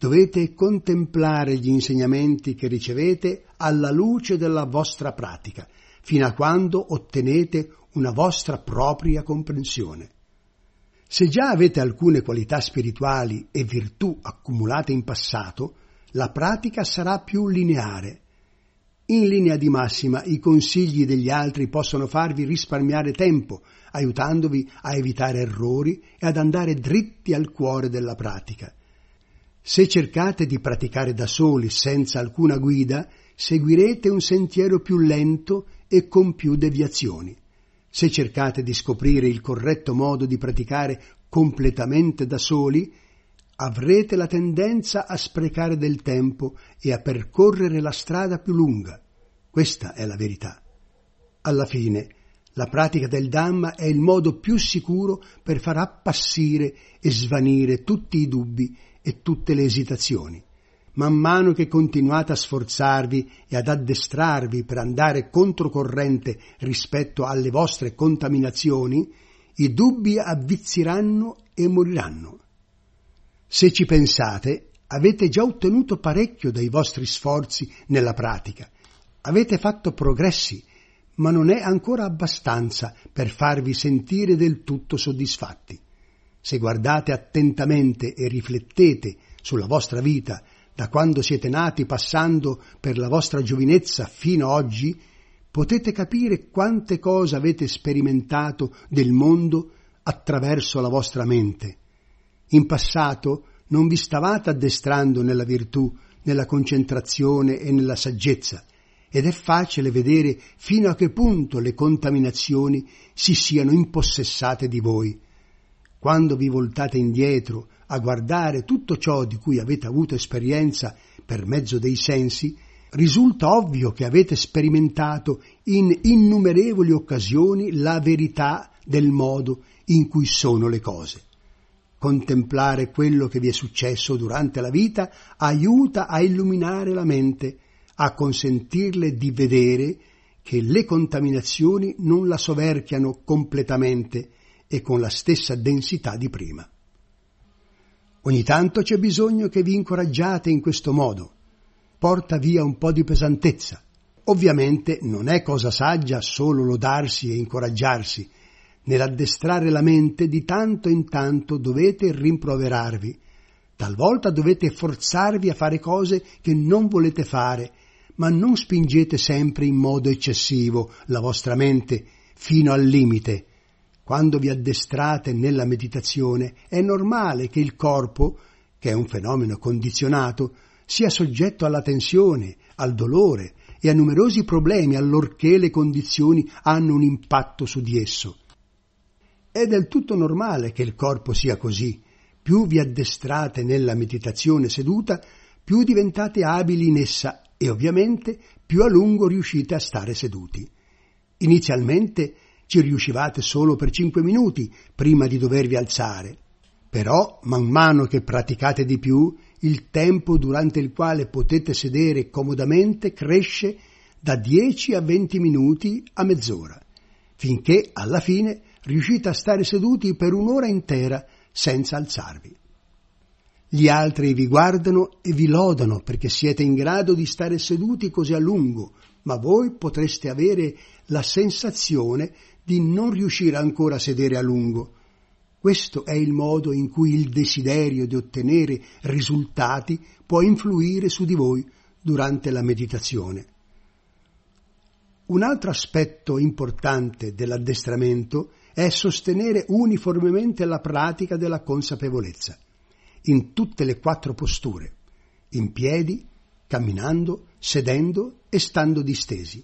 Dovete 0.00 0.54
contemplare 0.54 1.58
gli 1.58 1.68
insegnamenti 1.68 2.54
che 2.54 2.68
ricevete 2.68 3.44
alla 3.58 3.90
luce 3.90 4.38
della 4.38 4.64
vostra 4.64 5.12
pratica, 5.12 5.68
fino 6.00 6.26
a 6.26 6.32
quando 6.32 6.94
ottenete 6.94 7.70
una 7.92 8.10
vostra 8.10 8.56
propria 8.56 9.22
comprensione. 9.22 10.08
Se 11.06 11.28
già 11.28 11.50
avete 11.50 11.80
alcune 11.80 12.22
qualità 12.22 12.60
spirituali 12.60 13.48
e 13.50 13.64
virtù 13.64 14.18
accumulate 14.22 14.92
in 14.92 15.04
passato, 15.04 15.74
la 16.12 16.30
pratica 16.30 16.82
sarà 16.82 17.18
più 17.18 17.46
lineare 17.48 18.22
in 19.10 19.26
linea 19.26 19.56
di 19.56 19.68
massima 19.68 20.22
i 20.22 20.38
consigli 20.38 21.04
degli 21.04 21.30
altri 21.30 21.68
possono 21.68 22.06
farvi 22.06 22.44
risparmiare 22.44 23.10
tempo, 23.10 23.62
aiutandovi 23.90 24.70
a 24.82 24.94
evitare 24.94 25.40
errori 25.40 26.00
e 26.16 26.28
ad 26.28 26.36
andare 26.36 26.74
dritti 26.74 27.34
al 27.34 27.50
cuore 27.50 27.88
della 27.88 28.14
pratica. 28.14 28.72
Se 29.72 29.86
cercate 29.86 30.46
di 30.46 30.58
praticare 30.58 31.12
da 31.12 31.28
soli 31.28 31.70
senza 31.70 32.18
alcuna 32.18 32.58
guida, 32.58 33.08
seguirete 33.36 34.08
un 34.08 34.20
sentiero 34.20 34.80
più 34.80 34.98
lento 34.98 35.68
e 35.86 36.08
con 36.08 36.34
più 36.34 36.56
deviazioni. 36.56 37.38
Se 37.88 38.10
cercate 38.10 38.64
di 38.64 38.74
scoprire 38.74 39.28
il 39.28 39.40
corretto 39.40 39.94
modo 39.94 40.26
di 40.26 40.38
praticare 40.38 41.00
completamente 41.28 42.26
da 42.26 42.36
soli, 42.36 42.92
avrete 43.54 44.16
la 44.16 44.26
tendenza 44.26 45.06
a 45.06 45.16
sprecare 45.16 45.76
del 45.76 46.02
tempo 46.02 46.56
e 46.80 46.92
a 46.92 46.98
percorrere 46.98 47.80
la 47.80 47.92
strada 47.92 48.40
più 48.40 48.52
lunga. 48.52 49.00
Questa 49.48 49.94
è 49.94 50.04
la 50.04 50.16
verità. 50.16 50.60
Alla 51.42 51.64
fine, 51.64 52.08
la 52.54 52.66
pratica 52.66 53.06
del 53.06 53.28
Dhamma 53.28 53.76
è 53.76 53.84
il 53.84 54.00
modo 54.00 54.40
più 54.40 54.56
sicuro 54.56 55.22
per 55.44 55.60
far 55.60 55.76
appassire 55.76 56.74
e 56.98 57.08
svanire 57.12 57.84
tutti 57.84 58.18
i 58.18 58.26
dubbi 58.26 58.76
e 59.02 59.22
tutte 59.22 59.54
le 59.54 59.62
esitazioni. 59.62 60.42
Man 60.94 61.14
mano 61.14 61.52
che 61.52 61.68
continuate 61.68 62.32
a 62.32 62.36
sforzarvi 62.36 63.30
e 63.48 63.56
ad 63.56 63.68
addestrarvi 63.68 64.64
per 64.64 64.78
andare 64.78 65.30
controcorrente 65.30 66.38
rispetto 66.58 67.24
alle 67.24 67.50
vostre 67.50 67.94
contaminazioni, 67.94 69.08
i 69.56 69.72
dubbi 69.72 70.18
avvizieranno 70.18 71.36
e 71.54 71.68
moriranno. 71.68 72.38
Se 73.46 73.72
ci 73.72 73.84
pensate, 73.84 74.70
avete 74.88 75.28
già 75.28 75.42
ottenuto 75.42 75.98
parecchio 75.98 76.50
dai 76.50 76.68
vostri 76.68 77.06
sforzi 77.06 77.70
nella 77.86 78.12
pratica, 78.12 78.68
avete 79.22 79.58
fatto 79.58 79.92
progressi 79.92 80.64
ma 81.20 81.30
non 81.30 81.50
è 81.50 81.60
ancora 81.60 82.04
abbastanza 82.04 82.94
per 83.12 83.28
farvi 83.28 83.74
sentire 83.74 84.36
del 84.36 84.64
tutto 84.64 84.96
soddisfatti. 84.96 85.78
Se 86.40 86.58
guardate 86.58 87.12
attentamente 87.12 88.14
e 88.14 88.28
riflettete 88.28 89.16
sulla 89.42 89.66
vostra 89.66 90.00
vita 90.00 90.42
da 90.74 90.88
quando 90.88 91.20
siete 91.20 91.48
nati 91.48 91.84
passando 91.84 92.62
per 92.80 92.96
la 92.96 93.08
vostra 93.08 93.42
giovinezza 93.42 94.06
fino 94.06 94.48
a 94.48 94.54
oggi, 94.54 94.98
potete 95.50 95.92
capire 95.92 96.48
quante 96.48 96.98
cose 96.98 97.36
avete 97.36 97.68
sperimentato 97.68 98.74
del 98.88 99.12
mondo 99.12 99.72
attraverso 100.02 100.80
la 100.80 100.88
vostra 100.88 101.24
mente. 101.26 101.76
In 102.48 102.66
passato 102.66 103.44
non 103.68 103.88
vi 103.88 103.96
stavate 103.96 104.50
addestrando 104.50 105.22
nella 105.22 105.44
virtù, 105.44 105.94
nella 106.22 106.46
concentrazione 106.46 107.58
e 107.58 107.70
nella 107.72 107.96
saggezza, 107.96 108.64
ed 109.10 109.26
è 109.26 109.32
facile 109.32 109.90
vedere 109.90 110.38
fino 110.56 110.88
a 110.88 110.94
che 110.94 111.10
punto 111.10 111.58
le 111.58 111.74
contaminazioni 111.74 112.88
si 113.12 113.34
siano 113.34 113.72
impossessate 113.72 114.68
di 114.68 114.80
voi. 114.80 115.20
Quando 116.00 116.34
vi 116.34 116.48
voltate 116.48 116.96
indietro 116.96 117.68
a 117.88 117.98
guardare 117.98 118.64
tutto 118.64 118.96
ciò 118.96 119.26
di 119.26 119.36
cui 119.36 119.58
avete 119.58 119.86
avuto 119.86 120.14
esperienza 120.14 120.96
per 121.26 121.44
mezzo 121.44 121.78
dei 121.78 121.94
sensi, 121.94 122.56
risulta 122.92 123.54
ovvio 123.54 123.92
che 123.92 124.06
avete 124.06 124.34
sperimentato 124.34 125.42
in 125.64 125.96
innumerevoli 126.00 126.90
occasioni 126.90 127.72
la 127.72 128.00
verità 128.00 128.70
del 128.82 129.10
modo 129.10 129.64
in 129.86 130.08
cui 130.08 130.24
sono 130.24 130.68
le 130.68 130.80
cose. 130.80 131.20
Contemplare 131.98 132.90
quello 132.90 133.28
che 133.28 133.38
vi 133.38 133.48
è 133.48 133.52
successo 133.52 134.16
durante 134.16 134.62
la 134.62 134.70
vita 134.70 135.10
aiuta 135.36 136.06
a 136.06 136.22
illuminare 136.22 136.94
la 136.94 137.04
mente 137.04 137.58
a 137.96 138.14
consentirle 138.14 139.18
di 139.18 139.30
vedere 139.32 139.98
che 140.42 140.62
le 140.62 140.86
contaminazioni 140.86 141.94
non 141.98 142.26
la 142.26 142.38
soverchiano 142.38 143.20
completamente 143.22 144.30
e 144.72 144.80
con 144.82 145.00
la 145.00 145.08
stessa 145.08 145.56
densità 145.56 146.16
di 146.16 146.30
prima. 146.30 146.64
Ogni 148.22 148.44
tanto 148.44 148.82
c'è 148.82 148.98
bisogno 148.98 149.48
che 149.48 149.64
vi 149.64 149.74
incoraggiate 149.74 150.48
in 150.48 150.60
questo 150.60 150.92
modo. 150.92 151.32
Porta 151.98 152.38
via 152.38 152.62
un 152.62 152.78
po' 152.78 152.92
di 152.92 153.02
pesantezza. 153.02 153.82
Ovviamente 154.24 155.00
non 155.02 155.26
è 155.26 155.42
cosa 155.42 155.72
saggia 155.72 156.20
solo 156.20 156.62
lodarsi 156.62 157.32
e 157.32 157.34
incoraggiarsi. 157.34 158.30
Nell'addestrare 158.84 159.70
la 159.70 159.82
mente 159.82 160.28
di 160.28 160.44
tanto 160.44 160.88
in 160.88 161.08
tanto 161.08 161.56
dovete 161.56 162.12
rimproverarvi. 162.12 163.18
Talvolta 163.74 164.30
dovete 164.30 164.70
forzarvi 164.70 165.50
a 165.50 165.54
fare 165.54 165.80
cose 165.80 166.22
che 166.40 166.54
non 166.54 166.86
volete 166.86 167.24
fare 167.24 167.72
ma 168.20 168.28
non 168.28 168.54
spingete 168.54 169.16
sempre 169.16 169.64
in 169.64 169.74
modo 169.74 170.10
eccessivo 170.10 170.92
la 171.06 171.20
vostra 171.20 171.56
mente 171.56 172.04
fino 172.34 172.70
al 172.70 172.84
limite. 172.84 173.46
Quando 174.10 174.40
vi 174.40 174.48
addestrate 174.48 175.32
nella 175.32 175.64
meditazione 175.64 176.54
è 176.68 176.80
normale 176.80 177.46
che 177.46 177.60
il 177.60 177.76
corpo, 177.76 178.38
che 178.76 178.90
è 178.90 178.92
un 178.92 179.06
fenomeno 179.06 179.56
condizionato, 179.56 180.56
sia 180.84 181.08
soggetto 181.08 181.64
alla 181.64 181.80
tensione, 181.80 182.56
al 182.74 182.94
dolore 182.94 183.54
e 183.80 183.88
a 183.88 183.94
numerosi 183.94 184.42
problemi 184.42 184.96
allorché 184.96 185.58
le 185.58 185.70
condizioni 185.70 186.44
hanno 186.62 186.94
un 186.94 187.04
impatto 187.04 187.66
su 187.66 187.80
di 187.80 187.98
esso. 187.98 188.38
È 189.52 189.64
del 189.66 189.86
tutto 189.86 190.16
normale 190.16 190.72
che 190.72 190.82
il 190.82 190.96
corpo 190.96 191.32
sia 191.32 191.56
così. 191.56 192.02
Più 192.42 192.66
vi 192.66 192.80
addestrate 192.80 193.62
nella 193.62 193.94
meditazione 193.94 194.68
seduta, 194.68 195.22
più 195.62 195.84
diventate 195.84 196.42
abili 196.42 196.88
in 196.88 196.96
essa 196.96 197.42
e 197.56 197.70
ovviamente 197.70 198.36
più 198.66 198.82
a 198.82 198.88
lungo 198.88 199.28
riuscite 199.28 199.76
a 199.76 199.78
stare 199.78 200.14
seduti. 200.14 200.68
Inizialmente 201.42 202.34
ci 202.70 202.80
riuscivate 202.82 203.42
solo 203.42 203.74
per 203.74 203.90
cinque 203.90 204.22
minuti 204.22 204.72
prima 204.94 205.26
di 205.26 205.38
dovervi 205.38 205.74
alzare, 205.74 206.36
però 206.88 207.40
man 207.42 207.64
mano 207.64 208.04
che 208.04 208.22
praticate 208.22 208.84
di 208.84 209.00
più, 209.00 209.36
il 209.62 209.90
tempo 209.90 210.38
durante 210.38 210.78
il 210.78 210.92
quale 210.92 211.26
potete 211.26 211.74
sedere 211.74 212.30
comodamente 212.30 213.12
cresce 213.12 213.76
da 214.20 214.36
10 214.36 214.94
a 214.94 215.00
20 215.00 215.40
minuti 215.40 216.04
a 216.12 216.22
mezz'ora, 216.22 216.80
finché 217.34 217.90
alla 217.92 218.20
fine 218.20 218.60
riuscite 218.82 219.28
a 219.28 219.34
stare 219.34 219.64
seduti 219.64 220.14
per 220.14 220.32
un'ora 220.32 220.68
intera 220.68 221.26
senza 221.50 221.96
alzarvi. 221.96 222.56
Gli 223.68 223.88
altri 223.88 224.32
vi 224.32 224.46
guardano 224.46 225.10
e 225.22 225.32
vi 225.32 225.48
lodano 225.48 226.02
perché 226.04 226.28
siete 226.28 226.62
in 226.62 226.74
grado 226.74 227.14
di 227.14 227.26
stare 227.26 227.58
seduti 227.58 228.10
così 228.10 228.32
a 228.32 228.38
lungo, 228.38 228.92
ma 229.22 229.36
voi 229.36 229.72
potreste 229.72 230.28
avere 230.28 230.76
la 231.06 231.22
sensazione 231.22 232.32
di 232.70 232.80
non 232.80 233.10
riuscire 233.10 233.56
ancora 233.56 233.96
a 233.96 233.98
sedere 233.98 234.36
a 234.36 234.40
lungo. 234.40 234.92
Questo 235.58 236.04
è 236.04 236.12
il 236.12 236.30
modo 236.30 236.72
in 236.72 236.88
cui 236.88 237.14
il 237.14 237.28
desiderio 237.28 238.06
di 238.06 238.14
ottenere 238.14 238.80
risultati 239.02 240.00
può 240.24 240.40
influire 240.40 241.08
su 241.08 241.24
di 241.24 241.34
voi 241.34 241.68
durante 242.00 242.52
la 242.52 242.62
meditazione. 242.62 243.44
Un 245.26 245.42
altro 245.42 245.70
aspetto 245.70 246.38
importante 246.38 247.34
dell'addestramento 247.34 248.52
è 248.72 248.88
sostenere 248.88 249.64
uniformemente 249.66 250.64
la 250.64 250.78
pratica 250.78 251.36
della 251.36 251.62
consapevolezza 251.62 252.56
in 253.22 253.52
tutte 253.52 253.82
le 253.82 253.98
quattro 253.98 254.32
posture, 254.32 254.92
in 255.50 255.72
piedi, 255.72 256.24
camminando, 256.68 257.46
sedendo 257.58 258.42
e 258.48 258.60
stando 258.60 259.02
distesi. 259.02 259.62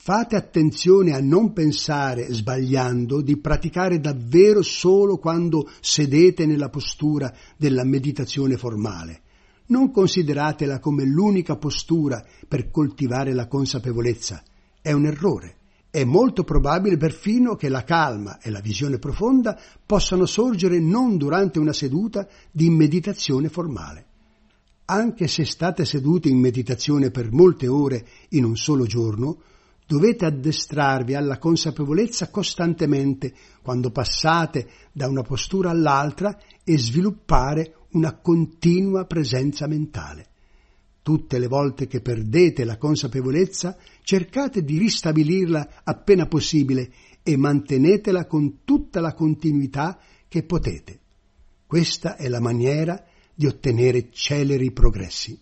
Fate 0.00 0.36
attenzione 0.36 1.12
a 1.12 1.20
non 1.20 1.52
pensare, 1.52 2.32
sbagliando, 2.32 3.20
di 3.20 3.36
praticare 3.36 3.98
davvero 3.98 4.62
solo 4.62 5.18
quando 5.18 5.68
sedete 5.80 6.46
nella 6.46 6.68
postura 6.68 7.34
della 7.56 7.82
meditazione 7.82 8.56
formale. 8.56 9.22
Non 9.66 9.90
consideratela 9.90 10.78
come 10.78 11.04
l'unica 11.04 11.56
postura 11.56 12.24
per 12.46 12.70
coltivare 12.70 13.34
la 13.34 13.48
consapevolezza. 13.48 14.40
È 14.80 14.92
un 14.92 15.04
errore. 15.04 15.56
È 15.90 16.04
molto 16.04 16.44
probabile 16.44 16.96
perfino 16.96 17.56
che 17.56 17.68
la 17.68 17.82
calma 17.82 18.38
e 18.40 18.50
la 18.50 18.60
visione 18.60 18.98
profonda 18.98 19.60
possano 19.84 20.26
sorgere 20.26 20.78
non 20.78 21.16
durante 21.16 21.58
una 21.58 21.72
seduta 21.72 22.26
di 22.52 22.70
meditazione 22.70 23.48
formale. 23.48 24.06
Anche 24.84 25.26
se 25.26 25.44
state 25.44 25.84
seduti 25.84 26.30
in 26.30 26.38
meditazione 26.38 27.10
per 27.10 27.32
molte 27.32 27.66
ore 27.66 28.06
in 28.30 28.44
un 28.44 28.56
solo 28.56 28.84
giorno, 28.86 29.38
dovete 29.88 30.26
addestrarvi 30.26 31.14
alla 31.14 31.38
consapevolezza 31.38 32.28
costantemente 32.28 33.32
quando 33.62 33.90
passate 33.90 34.68
da 34.92 35.08
una 35.08 35.22
postura 35.22 35.70
all'altra 35.70 36.38
e 36.62 36.76
sviluppare 36.76 37.86
una 37.92 38.14
continua 38.18 39.06
presenza 39.06 39.66
mentale. 39.66 40.26
Tutte 41.00 41.38
le 41.38 41.46
volte 41.46 41.86
che 41.86 42.02
perdete 42.02 42.64
la 42.64 42.76
consapevolezza, 42.76 43.78
cercate 44.02 44.62
di 44.62 44.76
ristabilirla 44.76 45.80
appena 45.84 46.26
possibile 46.26 46.92
e 47.22 47.38
mantenetela 47.38 48.26
con 48.26 48.58
tutta 48.64 49.00
la 49.00 49.14
continuità 49.14 49.98
che 50.28 50.42
potete. 50.42 50.98
Questa 51.66 52.16
è 52.16 52.28
la 52.28 52.40
maniera 52.40 53.02
di 53.34 53.46
ottenere 53.46 54.10
celeri 54.10 54.70
progressi. 54.70 55.40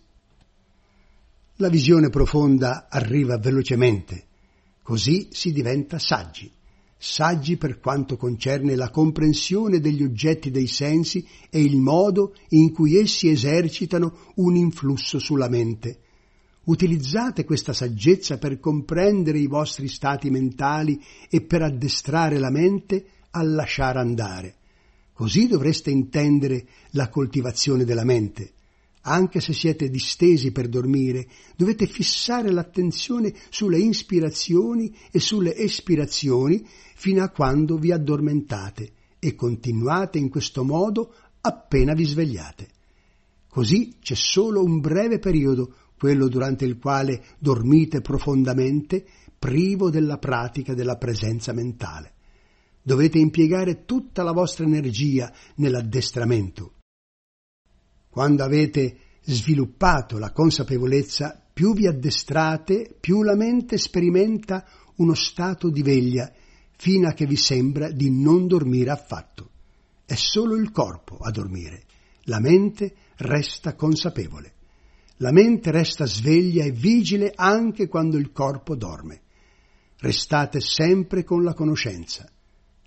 La 1.55 1.67
visione 1.67 2.07
profonda 2.09 2.87
arriva 2.89 3.37
velocemente, 3.37 4.27
così 4.87 5.27
si 5.31 5.51
diventa 5.51 5.99
saggi 5.99 6.49
saggi 6.97 7.57
per 7.57 7.81
quanto 7.81 8.15
concerne 8.15 8.75
la 8.75 8.89
comprensione 8.89 9.81
degli 9.81 10.01
oggetti 10.01 10.49
dei 10.49 10.65
sensi 10.65 11.27
e 11.49 11.61
il 11.61 11.75
modo 11.75 12.33
in 12.49 12.71
cui 12.71 12.95
essi 12.95 13.27
esercitano 13.27 14.31
un 14.35 14.55
influsso 14.55 15.19
sulla 15.19 15.49
mente. 15.49 15.99
Utilizzate 16.63 17.43
questa 17.43 17.71
saggezza 17.71 18.37
per 18.37 18.59
comprendere 18.59 19.39
i 19.39 19.47
vostri 19.47 19.87
stati 19.87 20.29
mentali 20.29 20.99
e 21.29 21.41
per 21.41 21.61
addestrare 21.61 22.39
la 22.39 22.49
mente 22.49 23.05
a 23.31 23.43
lasciare 23.43 23.99
andare. 23.99 24.55
Così 25.13 25.47
dovreste 25.47 25.91
intendere 25.91 26.65
la 26.91 27.09
coltivazione 27.09 27.85
della 27.85 28.03
mente. 28.03 28.53
Anche 29.09 29.39
se 29.39 29.53
siete 29.53 29.89
distesi 29.89 30.51
per 30.51 30.67
dormire, 30.67 31.27
dovete 31.55 31.87
fissare 31.87 32.51
l'attenzione 32.51 33.33
sulle 33.49 33.77
ispirazioni 33.77 34.93
e 35.11 35.21
sulle 35.21 35.55
espirazioni 35.55 36.67
fino 36.93 37.23
a 37.23 37.29
quando 37.29 37.77
vi 37.77 37.93
addormentate 37.93 38.91
e 39.17 39.33
continuate 39.33 40.17
in 40.17 40.27
questo 40.27 40.65
modo 40.65 41.13
appena 41.39 41.93
vi 41.93 42.03
svegliate. 42.03 42.67
Così 43.47 43.95
c'è 44.01 44.15
solo 44.15 44.61
un 44.61 44.81
breve 44.81 45.19
periodo, 45.19 45.73
quello 45.97 46.27
durante 46.27 46.65
il 46.65 46.77
quale 46.77 47.23
dormite 47.39 48.01
profondamente, 48.01 49.05
privo 49.39 49.89
della 49.89 50.17
pratica 50.17 50.73
della 50.73 50.97
presenza 50.97 51.53
mentale. 51.53 52.11
Dovete 52.81 53.19
impiegare 53.19 53.85
tutta 53.85 54.21
la 54.21 54.33
vostra 54.33 54.65
energia 54.65 55.33
nell'addestramento. 55.55 56.73
Quando 58.17 58.43
avete 58.43 58.97
sviluppato 59.21 60.17
la 60.17 60.31
consapevolezza, 60.31 61.39
più 61.53 61.75
vi 61.75 61.85
addestrate, 61.85 62.97
più 62.99 63.21
la 63.21 63.35
mente 63.35 63.77
sperimenta 63.77 64.65
uno 64.95 65.13
stato 65.13 65.69
di 65.69 65.83
veglia, 65.83 66.33
fino 66.77 67.07
a 67.07 67.13
che 67.13 67.27
vi 67.27 67.35
sembra 67.35 67.91
di 67.91 68.09
non 68.09 68.47
dormire 68.47 68.89
affatto. 68.89 69.51
È 70.03 70.15
solo 70.15 70.55
il 70.55 70.71
corpo 70.71 71.17
a 71.17 71.29
dormire, 71.29 71.83
la 72.23 72.39
mente 72.39 72.95
resta 73.17 73.75
consapevole. 73.75 74.53
La 75.17 75.31
mente 75.31 75.69
resta 75.69 76.07
sveglia 76.07 76.63
e 76.63 76.71
vigile 76.71 77.31
anche 77.35 77.87
quando 77.87 78.17
il 78.17 78.31
corpo 78.31 78.75
dorme. 78.75 79.21
Restate 79.99 80.59
sempre 80.59 81.23
con 81.23 81.43
la 81.43 81.53
conoscenza. 81.53 82.27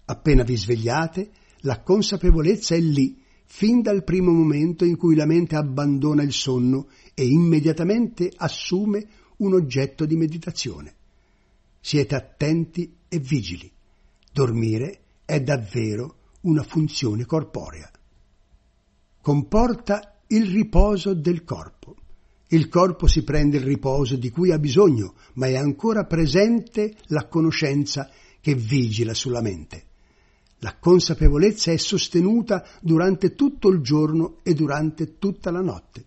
Appena 0.06 0.42
vi 0.42 0.56
svegliate, 0.56 1.30
la 1.60 1.82
consapevolezza 1.82 2.74
è 2.74 2.80
lì, 2.80 3.19
fin 3.52 3.82
dal 3.82 4.04
primo 4.04 4.30
momento 4.30 4.84
in 4.84 4.96
cui 4.96 5.16
la 5.16 5.26
mente 5.26 5.56
abbandona 5.56 6.22
il 6.22 6.32
sonno 6.32 6.86
e 7.14 7.26
immediatamente 7.26 8.32
assume 8.34 9.06
un 9.38 9.54
oggetto 9.54 10.06
di 10.06 10.14
meditazione. 10.14 10.94
Siete 11.80 12.14
attenti 12.14 12.94
e 13.08 13.18
vigili. 13.18 13.70
Dormire 14.32 15.00
è 15.24 15.40
davvero 15.40 16.14
una 16.42 16.62
funzione 16.62 17.26
corporea. 17.26 17.90
Comporta 19.20 20.20
il 20.28 20.46
riposo 20.46 21.12
del 21.12 21.42
corpo. 21.42 21.96
Il 22.50 22.68
corpo 22.68 23.08
si 23.08 23.24
prende 23.24 23.56
il 23.56 23.64
riposo 23.64 24.16
di 24.16 24.30
cui 24.30 24.52
ha 24.52 24.58
bisogno, 24.58 25.14
ma 25.34 25.48
è 25.48 25.56
ancora 25.56 26.04
presente 26.04 26.94
la 27.06 27.26
conoscenza 27.26 28.08
che 28.40 28.54
vigila 28.54 29.12
sulla 29.12 29.42
mente. 29.42 29.88
La 30.62 30.76
consapevolezza 30.78 31.72
è 31.72 31.76
sostenuta 31.78 32.66
durante 32.80 33.34
tutto 33.34 33.68
il 33.68 33.80
giorno 33.80 34.38
e 34.42 34.52
durante 34.52 35.16
tutta 35.18 35.50
la 35.50 35.62
notte. 35.62 36.04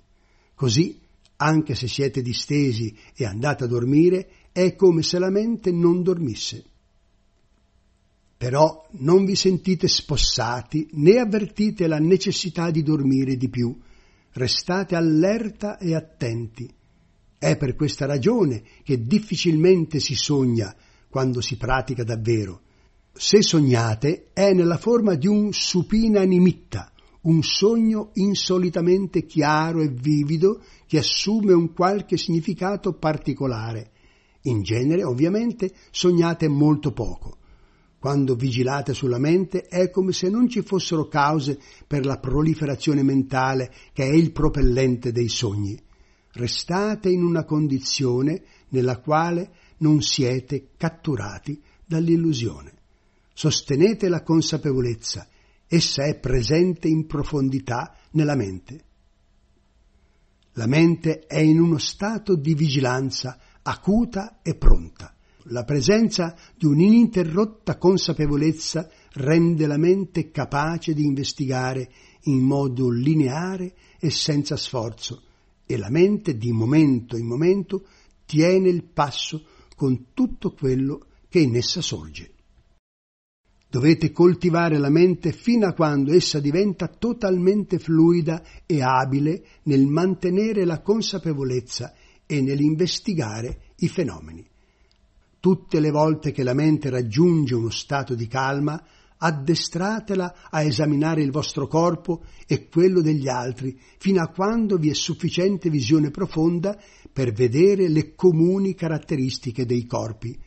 Così, 0.54 1.00
anche 1.38 1.74
se 1.74 1.88
siete 1.88 2.22
distesi 2.22 2.96
e 3.16 3.26
andate 3.26 3.64
a 3.64 3.68
dormire, 3.68 4.30
è 4.52 4.76
come 4.76 5.02
se 5.02 5.18
la 5.18 5.32
mente 5.32 5.72
non 5.72 6.04
dormisse. 6.04 6.64
Però 8.38 8.88
non 9.00 9.26
vi 9.26 9.36
sentite 9.36 9.88
spossati 9.88 10.88
né 10.92 11.18
avvertite 11.18 11.88
la 11.88 11.98
necessità 11.98 12.70
di 12.70 12.84
dormire 12.84 13.36
di 13.38 13.50
più. 13.50 13.76
Restate 14.34 14.96
allerta 14.96 15.80
e 15.80 15.96
attenti. 15.96 16.72
È 17.40 17.58
per 17.58 17.76
questa 17.76 18.06
ragione 18.06 18.64
che 18.84 19.04
difficilmente 19.04 20.00
si 20.00 20.14
sogna 20.14 20.76
quando 21.10 21.42
si 21.42 21.58
pratica 21.58 22.04
davvero 22.04 22.62
se 23.16 23.44
sognate, 23.44 24.30
è 24.34 24.54
nella 24.54 24.78
forma 24.78 25.14
di 25.14 25.28
un 25.28 25.54
supina 25.54 26.24
nimitta, 26.24 26.92
un 27.22 27.44
sogno 27.44 28.10
insolitamente 28.14 29.26
chiaro 29.26 29.82
e 29.82 29.90
vivido 29.90 30.62
che 30.88 30.98
assume 30.98 31.54
un 31.54 31.74
qualche 31.74 32.18
significato 32.18 32.94
particolare. 32.94 33.92
In 34.46 34.64
genere, 34.64 35.04
ovviamente, 35.04 35.74
sognate 35.92 36.48
molto 36.48 36.92
poco. 36.92 37.38
Quando 38.00 38.36
vigilate 38.36 38.96
sulla 38.96 39.20
mente 39.20 39.62
è 39.62 39.92
come 39.92 40.12
se 40.12 40.30
non 40.30 40.50
ci 40.50 40.62
fossero 40.64 41.08
cause 41.08 41.60
per 41.88 42.06
la 42.06 42.18
proliferazione 42.18 43.04
mentale 43.04 43.72
che 43.94 44.06
è 44.06 44.12
il 44.12 44.32
propellente 44.32 45.12
dei 45.12 45.30
sogni. 45.30 45.80
Restate 46.32 47.10
in 47.10 47.24
una 47.24 47.46
condizione 47.46 48.44
nella 48.70 49.00
quale 49.00 49.54
non 49.78 50.02
siete 50.02 50.72
catturati 50.76 51.62
dall'illusione. 51.86 52.82
Sostenete 53.34 54.10
la 54.10 54.22
consapevolezza, 54.22 55.28
essa 55.68 56.06
è 56.06 56.20
presente 56.20 56.88
in 56.88 57.08
profondità 57.08 57.96
nella 58.12 58.36
mente. 58.36 58.86
La 60.54 60.68
mente 60.68 61.26
è 61.26 61.40
in 61.40 61.60
uno 61.60 61.80
stato 61.80 62.36
di 62.36 62.54
vigilanza 62.54 63.40
acuta 63.64 64.40
e 64.44 64.56
pronta. 64.56 65.16
La 65.48 65.64
presenza 65.64 66.38
di 66.56 66.68
un'ininterrotta 66.68 67.78
consapevolezza 67.78 68.88
rende 69.14 69.66
la 69.66 69.78
mente 69.78 70.30
capace 70.30 70.94
di 70.94 71.04
investigare 71.04 71.92
in 72.26 72.40
modo 72.40 72.90
lineare 72.90 73.74
e 74.00 74.10
senza 74.10 74.56
sforzo 74.56 75.24
e 75.66 75.78
la 75.78 75.90
mente 75.90 76.38
di 76.38 76.52
momento 76.52 77.18
in 77.18 77.26
momento 77.26 77.88
tiene 78.26 78.70
il 78.70 78.84
passo 78.84 79.46
con 79.76 80.14
tutto 80.14 80.54
quello 80.54 81.08
che 81.28 81.40
in 81.40 81.56
essa 81.56 81.82
sorge. 81.82 82.33
Dovete 83.74 84.12
coltivare 84.12 84.78
la 84.78 84.92
mente 84.92 85.32
fino 85.32 85.66
a 85.66 85.74
quando 85.74 86.14
essa 86.14 86.40
diventa 86.40 86.88
totalmente 86.88 87.80
fluida 87.80 88.44
e 88.68 88.84
abile 88.84 89.44
nel 89.64 89.88
mantenere 89.88 90.64
la 90.64 90.80
consapevolezza 90.82 91.92
e 92.28 92.40
nell'investigare 92.40 93.74
i 93.78 93.88
fenomeni. 93.88 94.46
Tutte 95.40 95.80
le 95.80 95.90
volte 95.90 96.32
che 96.32 96.44
la 96.44 96.54
mente 96.54 96.92
raggiunge 96.92 97.56
uno 97.56 97.72
stato 97.72 98.14
di 98.14 98.28
calma, 98.28 98.80
addestratela 99.18 100.52
a 100.52 100.62
esaminare 100.62 101.24
il 101.24 101.32
vostro 101.32 101.66
corpo 101.66 102.26
e 102.46 102.68
quello 102.68 103.02
degli 103.02 103.28
altri, 103.28 103.76
fino 103.98 104.22
a 104.22 104.28
quando 104.28 104.78
vi 104.78 104.92
è 104.92 104.94
sufficiente 104.94 105.72
visione 105.72 106.12
profonda 106.12 106.80
per 107.12 107.32
vedere 107.32 107.90
le 107.90 108.14
comuni 108.14 108.76
caratteristiche 108.76 109.66
dei 109.66 109.88
corpi, 109.88 110.38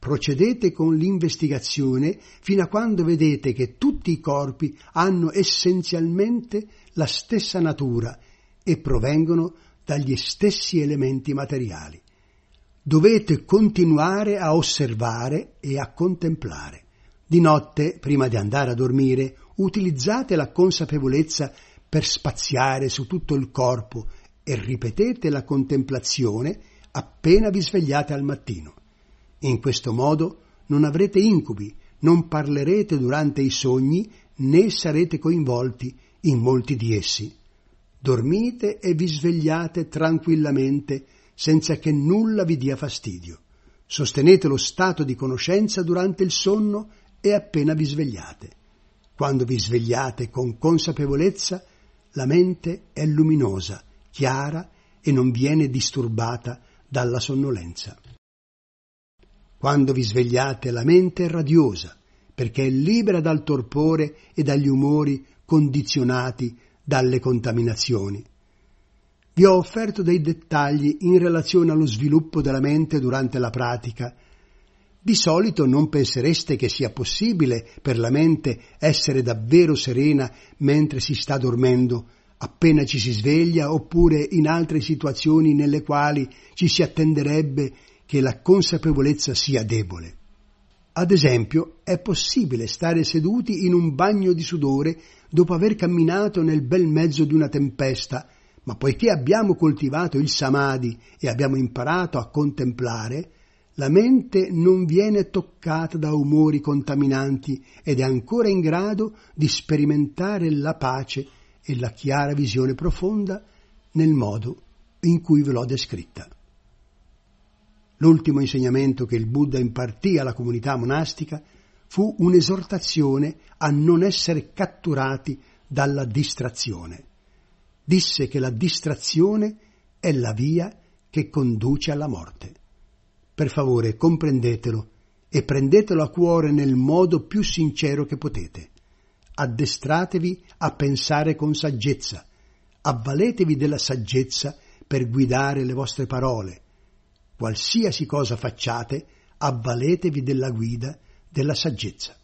Procedete 0.00 0.72
con 0.72 0.96
l'investigazione 0.96 2.18
fino 2.40 2.62
a 2.62 2.68
quando 2.68 3.04
vedete 3.04 3.52
che 3.52 3.76
tutti 3.76 4.10
i 4.12 4.18
corpi 4.18 4.74
hanno 4.92 5.30
essenzialmente 5.30 6.66
la 6.94 7.04
stessa 7.04 7.60
natura 7.60 8.18
e 8.64 8.78
provengono 8.78 9.52
dagli 9.84 10.16
stessi 10.16 10.80
elementi 10.80 11.34
materiali. 11.34 12.00
Dovete 12.82 13.44
continuare 13.44 14.38
a 14.38 14.54
osservare 14.54 15.56
e 15.60 15.78
a 15.78 15.92
contemplare. 15.92 16.84
Di 17.26 17.40
notte, 17.40 17.98
prima 18.00 18.26
di 18.26 18.36
andare 18.36 18.70
a 18.70 18.74
dormire, 18.74 19.36
utilizzate 19.56 20.34
la 20.34 20.50
consapevolezza 20.50 21.52
per 21.86 22.06
spaziare 22.06 22.88
su 22.88 23.06
tutto 23.06 23.34
il 23.34 23.50
corpo 23.50 24.06
e 24.42 24.54
ripetete 24.54 25.28
la 25.28 25.44
contemplazione 25.44 26.58
appena 26.92 27.50
vi 27.50 27.60
svegliate 27.60 28.14
al 28.14 28.22
mattino. 28.22 28.78
In 29.40 29.60
questo 29.60 29.92
modo 29.92 30.42
non 30.66 30.84
avrete 30.84 31.18
incubi, 31.18 31.74
non 32.00 32.28
parlerete 32.28 32.98
durante 32.98 33.40
i 33.40 33.50
sogni 33.50 34.10
né 34.36 34.70
sarete 34.70 35.18
coinvolti 35.18 35.96
in 36.20 36.38
molti 36.38 36.76
di 36.76 36.94
essi. 36.94 37.34
Dormite 37.98 38.78
e 38.78 38.94
vi 38.94 39.06
svegliate 39.06 39.88
tranquillamente 39.88 41.04
senza 41.34 41.76
che 41.76 41.92
nulla 41.92 42.44
vi 42.44 42.56
dia 42.56 42.76
fastidio. 42.76 43.40
Sostenete 43.86 44.46
lo 44.46 44.56
stato 44.56 45.04
di 45.04 45.14
conoscenza 45.14 45.82
durante 45.82 46.22
il 46.22 46.30
sonno 46.30 46.90
e 47.20 47.32
appena 47.32 47.74
vi 47.74 47.84
svegliate. 47.84 48.50
Quando 49.14 49.44
vi 49.44 49.58
svegliate 49.58 50.30
con 50.30 50.58
consapevolezza, 50.58 51.62
la 52.12 52.26
mente 52.26 52.84
è 52.92 53.04
luminosa, 53.04 53.82
chiara 54.10 54.68
e 55.00 55.12
non 55.12 55.30
viene 55.30 55.68
disturbata 55.68 56.60
dalla 56.88 57.20
sonnolenza. 57.20 57.98
Quando 59.60 59.92
vi 59.92 60.02
svegliate 60.02 60.70
la 60.70 60.84
mente 60.84 61.26
è 61.26 61.28
radiosa, 61.28 61.94
perché 62.34 62.64
è 62.64 62.70
libera 62.70 63.20
dal 63.20 63.44
torpore 63.44 64.16
e 64.32 64.42
dagli 64.42 64.68
umori 64.68 65.22
condizionati 65.44 66.56
dalle 66.82 67.20
contaminazioni. 67.20 68.24
Vi 69.34 69.44
ho 69.44 69.56
offerto 69.56 70.00
dei 70.00 70.22
dettagli 70.22 70.96
in 71.00 71.18
relazione 71.18 71.72
allo 71.72 71.84
sviluppo 71.84 72.40
della 72.40 72.58
mente 72.58 73.00
durante 73.00 73.38
la 73.38 73.50
pratica. 73.50 74.14
Di 74.98 75.14
solito 75.14 75.66
non 75.66 75.90
pensereste 75.90 76.56
che 76.56 76.70
sia 76.70 76.88
possibile 76.88 77.68
per 77.82 77.98
la 77.98 78.08
mente 78.08 78.62
essere 78.78 79.20
davvero 79.20 79.74
serena 79.74 80.34
mentre 80.60 81.00
si 81.00 81.12
sta 81.12 81.36
dormendo, 81.36 82.06
appena 82.38 82.86
ci 82.86 82.98
si 82.98 83.12
sveglia, 83.12 83.70
oppure 83.70 84.26
in 84.30 84.48
altre 84.48 84.80
situazioni 84.80 85.52
nelle 85.52 85.82
quali 85.82 86.26
ci 86.54 86.66
si 86.66 86.82
attenderebbe 86.82 87.70
che 88.10 88.20
la 88.20 88.40
consapevolezza 88.40 89.34
sia 89.34 89.62
debole. 89.62 90.16
Ad 90.94 91.12
esempio, 91.12 91.76
è 91.84 92.00
possibile 92.00 92.66
stare 92.66 93.04
seduti 93.04 93.64
in 93.66 93.72
un 93.72 93.94
bagno 93.94 94.32
di 94.32 94.42
sudore 94.42 94.98
dopo 95.30 95.54
aver 95.54 95.76
camminato 95.76 96.42
nel 96.42 96.60
bel 96.60 96.88
mezzo 96.88 97.24
di 97.24 97.34
una 97.34 97.48
tempesta, 97.48 98.26
ma 98.64 98.74
poiché 98.74 99.10
abbiamo 99.10 99.54
coltivato 99.54 100.18
il 100.18 100.28
samadhi 100.28 100.98
e 101.20 101.28
abbiamo 101.28 101.54
imparato 101.54 102.18
a 102.18 102.28
contemplare, 102.30 103.30
la 103.74 103.88
mente 103.88 104.48
non 104.50 104.86
viene 104.86 105.30
toccata 105.30 105.96
da 105.96 106.12
umori 106.12 106.58
contaminanti 106.58 107.64
ed 107.84 108.00
è 108.00 108.02
ancora 108.02 108.48
in 108.48 108.58
grado 108.58 109.18
di 109.36 109.46
sperimentare 109.46 110.50
la 110.50 110.74
pace 110.74 111.28
e 111.62 111.78
la 111.78 111.92
chiara 111.92 112.34
visione 112.34 112.74
profonda 112.74 113.40
nel 113.92 114.10
modo 114.14 114.62
in 115.02 115.20
cui 115.20 115.42
ve 115.44 115.52
l'ho 115.52 115.64
descritta. 115.64 116.28
L'ultimo 118.02 118.40
insegnamento 118.40 119.04
che 119.04 119.16
il 119.16 119.26
Buddha 119.26 119.58
impartì 119.58 120.18
alla 120.18 120.32
comunità 120.32 120.76
monastica 120.76 121.42
fu 121.86 122.14
un'esortazione 122.18 123.36
a 123.58 123.68
non 123.70 124.02
essere 124.02 124.52
catturati 124.54 125.38
dalla 125.66 126.04
distrazione. 126.04 127.04
Disse 127.84 128.26
che 128.26 128.38
la 128.38 128.50
distrazione 128.50 129.56
è 130.00 130.12
la 130.12 130.32
via 130.32 130.74
che 131.10 131.28
conduce 131.28 131.90
alla 131.90 132.08
morte. 132.08 132.54
Per 133.34 133.50
favore, 133.50 133.96
comprendetelo 133.96 134.88
e 135.28 135.42
prendetelo 135.42 136.02
a 136.02 136.08
cuore 136.10 136.52
nel 136.52 136.76
modo 136.76 137.26
più 137.26 137.42
sincero 137.42 138.06
che 138.06 138.16
potete. 138.16 138.70
Addestratevi 139.34 140.42
a 140.58 140.72
pensare 140.72 141.34
con 141.34 141.54
saggezza, 141.54 142.26
avvaletevi 142.80 143.56
della 143.56 143.78
saggezza 143.78 144.56
per 144.86 145.08
guidare 145.10 145.64
le 145.64 145.72
vostre 145.74 146.06
parole. 146.06 146.62
Qualsiasi 147.40 148.04
cosa 148.04 148.36
facciate, 148.36 149.06
avvaletevi 149.38 150.22
della 150.22 150.50
guida 150.50 150.94
della 151.26 151.54
saggezza. 151.54 152.14